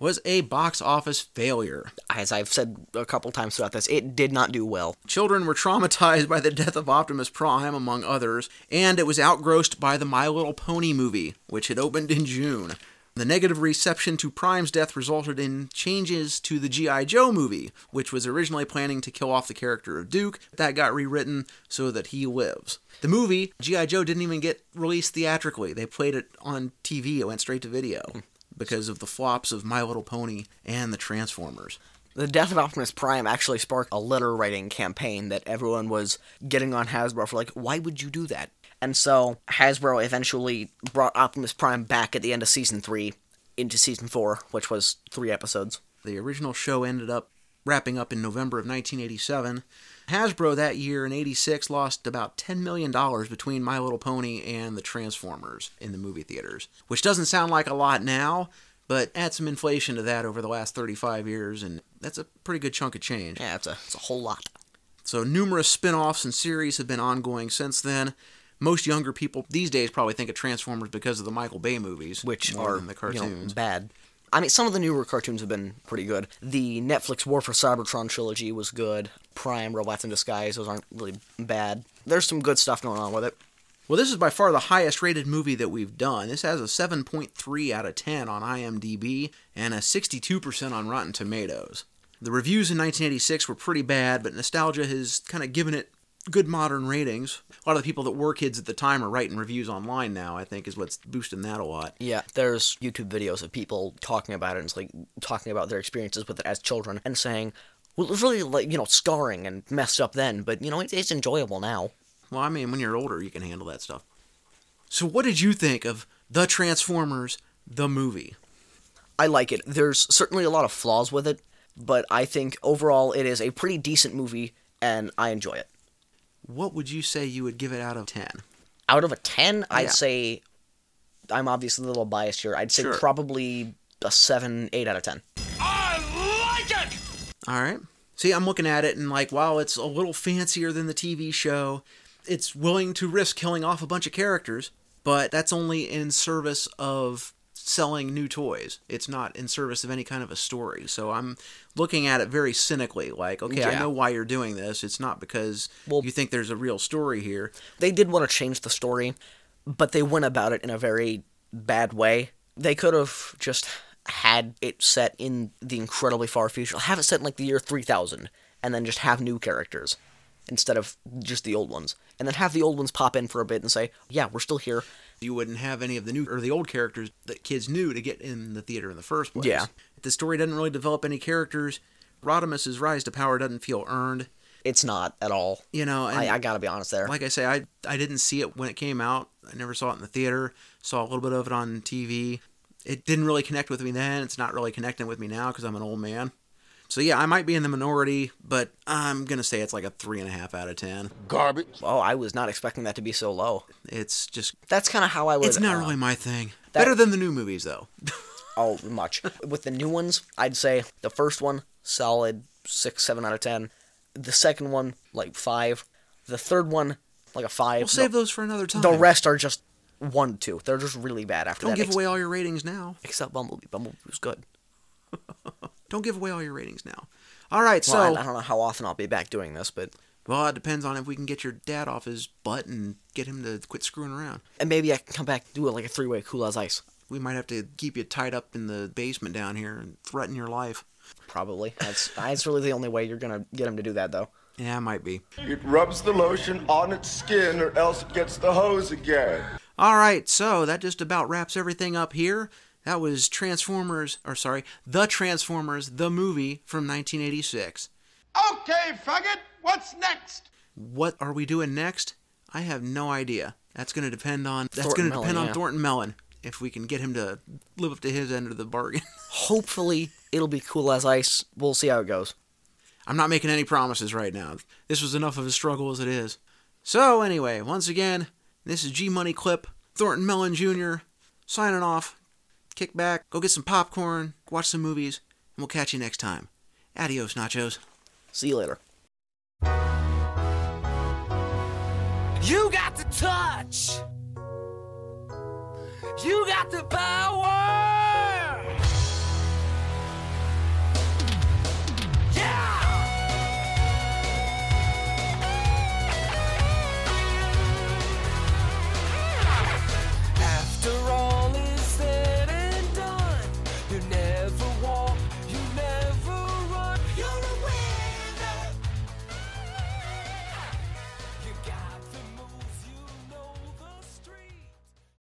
[0.02, 1.92] Was a box office failure.
[2.10, 4.96] As I've said a couple times throughout this, it did not do well.
[5.06, 9.78] Children were traumatized by the death of Optimus Prime, among others, and it was outgrossed
[9.78, 12.72] by the My Little Pony movie, which had opened in June.
[13.14, 17.04] The negative reception to Prime's death resulted in changes to the G.I.
[17.04, 20.40] Joe movie, which was originally planning to kill off the character of Duke.
[20.56, 22.80] That got rewritten so that he lives.
[23.02, 23.86] The movie, G.I.
[23.86, 25.72] Joe, didn't even get released theatrically.
[25.72, 28.18] They played it on TV, it went straight to video hmm.
[28.56, 31.78] Because of the flops of My Little Pony and the Transformers.
[32.14, 36.74] The death of Optimus Prime actually sparked a letter writing campaign that everyone was getting
[36.74, 38.50] on Hasbro for, like, why would you do that?
[38.82, 43.14] And so Hasbro eventually brought Optimus Prime back at the end of season three
[43.56, 45.80] into season four, which was three episodes.
[46.04, 47.30] The original show ended up
[47.64, 49.62] wrapping up in November of 1987.
[50.12, 52.92] Hasbro that year in 86 lost about $10 million
[53.28, 57.68] between My Little Pony and the Transformers in the movie theaters, which doesn't sound like
[57.68, 58.50] a lot now,
[58.88, 62.58] but add some inflation to that over the last 35 years, and that's a pretty
[62.58, 63.40] good chunk of change.
[63.40, 64.44] Yeah, it's a, it's a whole lot.
[65.02, 68.14] So numerous spin offs and series have been ongoing since then.
[68.60, 72.22] Most younger people these days probably think of Transformers because of the Michael Bay movies,
[72.22, 73.52] which are the you know, cartoons.
[73.54, 73.90] bad.
[74.32, 76.26] I mean, some of the newer cartoons have been pretty good.
[76.40, 79.10] The Netflix War for Cybertron trilogy was good.
[79.34, 81.84] Prime, Robots in Disguise, those aren't really bad.
[82.06, 83.36] There's some good stuff going on with it.
[83.88, 86.28] Well, this is by far the highest rated movie that we've done.
[86.28, 91.84] This has a 7.3 out of 10 on IMDb and a 62% on Rotten Tomatoes.
[92.20, 95.90] The reviews in 1986 were pretty bad, but nostalgia has kind of given it
[96.30, 97.42] good modern ratings.
[97.64, 100.14] A lot of the people that were kids at the time are writing reviews online
[100.14, 101.94] now, I think, is what's boosting that a lot.
[101.98, 105.78] Yeah, there's YouTube videos of people talking about it and it's like talking about their
[105.78, 107.52] experiences with it as children and saying,
[107.96, 110.80] well, it was really like, you know, scarring and messed up then, but, you know,
[110.80, 111.90] it's, it's enjoyable now.
[112.30, 114.02] Well, I mean, when you're older, you can handle that stuff.
[114.88, 118.36] So, what did you think of The Transformers, the movie?
[119.18, 119.60] I like it.
[119.66, 121.40] There's certainly a lot of flaws with it,
[121.76, 125.68] but I think overall it is a pretty decent movie and I enjoy it.
[126.46, 128.28] What would you say you would give it out of 10?
[128.88, 129.90] Out of a 10, I'd Yeah.
[129.90, 130.42] say
[131.30, 132.54] I'm obviously a little biased here.
[132.56, 132.98] I'd say Sure.
[132.98, 135.22] probably a 7, 8 out of 10.
[135.60, 136.98] I like it!
[137.46, 137.78] All right.
[138.16, 141.32] See, I'm looking at it and like, wow, it's a little fancier than the TV
[141.32, 141.82] show.
[142.26, 144.70] It's willing to risk killing off a bunch of characters,
[145.04, 147.32] but that's only in service of
[147.68, 148.78] selling new toys.
[148.88, 150.86] It's not in service of any kind of a story.
[150.86, 151.36] So I'm
[151.76, 154.84] looking at it very cynically like, okay, I know why you're doing this.
[154.84, 157.52] It's not because well, you think there's a real story here.
[157.78, 159.14] They did want to change the story,
[159.66, 162.30] but they went about it in a very bad way.
[162.56, 163.68] They could have just
[164.06, 166.78] had it set in the incredibly far future.
[166.78, 168.28] Have it set in like the year 3000
[168.62, 169.96] and then just have new characters
[170.48, 171.96] instead of just the old ones.
[172.18, 174.40] And then have the old ones pop in for a bit and say, "Yeah, we're
[174.40, 174.84] still here."
[175.22, 178.00] You wouldn't have any of the new or the old characters that kids knew to
[178.00, 179.46] get in the theater in the first place.
[179.46, 179.66] Yeah.
[180.02, 181.80] The story doesn't really develop any characters.
[182.22, 184.28] Rodimus's rise to power doesn't feel earned.
[184.64, 185.60] It's not at all.
[185.72, 187.08] You know, and I, I got to be honest there.
[187.08, 189.28] like I say, I I didn't see it when it came out.
[189.50, 190.54] I never saw it in the theater.
[190.82, 192.40] Saw a little bit of it on TV.
[192.84, 194.22] It didn't really connect with me then.
[194.22, 196.32] It's not really connecting with me now because I'm an old man.
[196.92, 199.88] So yeah, I might be in the minority, but I'm gonna say it's like a
[199.88, 201.10] three and a half out of ten.
[201.26, 201.78] Garbage.
[201.82, 203.64] Oh, I was not expecting that to be so low.
[203.88, 205.46] It's just That's kind of how I would.
[205.46, 206.52] it's not uh, really my thing.
[206.72, 207.88] that- Better than the new movies though.
[208.58, 209.22] Oh, much.
[209.48, 213.70] With the new ones, I'd say the first one, solid six, seven out of ten.
[214.12, 215.86] The second one, like five.
[216.26, 216.98] The third one,
[217.34, 217.80] like a five.
[217.80, 218.82] We'll save the, those for another time.
[218.82, 219.62] The rest are just
[220.00, 220.60] one, two.
[220.66, 221.76] They're just really bad after Don't that.
[221.78, 222.96] give ex- away all your ratings now.
[223.02, 223.68] Except Bumblebee.
[223.70, 224.42] Bumblebee was good.
[225.92, 227.06] Don't give away all your ratings now.
[227.50, 229.70] All right, Well, so I, I don't know how often I'll be back doing this,
[229.70, 229.90] but
[230.26, 233.26] well, it depends on if we can get your dad off his butt and get
[233.26, 234.40] him to quit screwing around.
[234.58, 236.80] and maybe I can come back do it like a three-way cool as ice.
[237.10, 240.34] We might have to keep you tied up in the basement down here and threaten
[240.34, 240.86] your life.
[241.28, 241.74] Probably.
[241.78, 244.28] That's that's really the only way you're gonna get him to do that, though.
[244.56, 245.20] Yeah, it might be.
[245.36, 249.44] It rubs the lotion on its skin or else it gets the hose again.
[249.78, 252.48] All right, so that just about wraps everything up here.
[252.84, 257.88] That was Transformers, or sorry, The Transformers, the movie from 1986.
[258.52, 260.48] Okay, faggot, what's next?
[260.74, 262.14] What are we doing next?
[262.52, 263.54] I have no idea.
[263.74, 265.52] That's going to depend on that's Thornton going to depend Mellon, on yeah.
[265.52, 267.38] Thornton Mellon if we can get him to
[267.78, 269.02] live up to his end of the bargain.
[269.30, 271.44] Hopefully, it'll be cool as ice.
[271.56, 272.34] We'll see how it goes.
[273.06, 274.56] I'm not making any promises right now.
[274.88, 276.38] This was enough of a struggle as it is.
[276.82, 278.28] So anyway, once again,
[278.64, 280.96] this is G Money Clip, Thornton Mellon Jr.
[281.46, 282.20] signing off.
[282.74, 285.20] Kick back, go get some popcorn, watch some movies,
[285.56, 286.48] and we'll catch you next time.
[286.96, 287.78] Adios, nachos.
[288.32, 288.78] See you later.
[292.42, 294.00] You got the touch.
[296.24, 297.61] You got the power.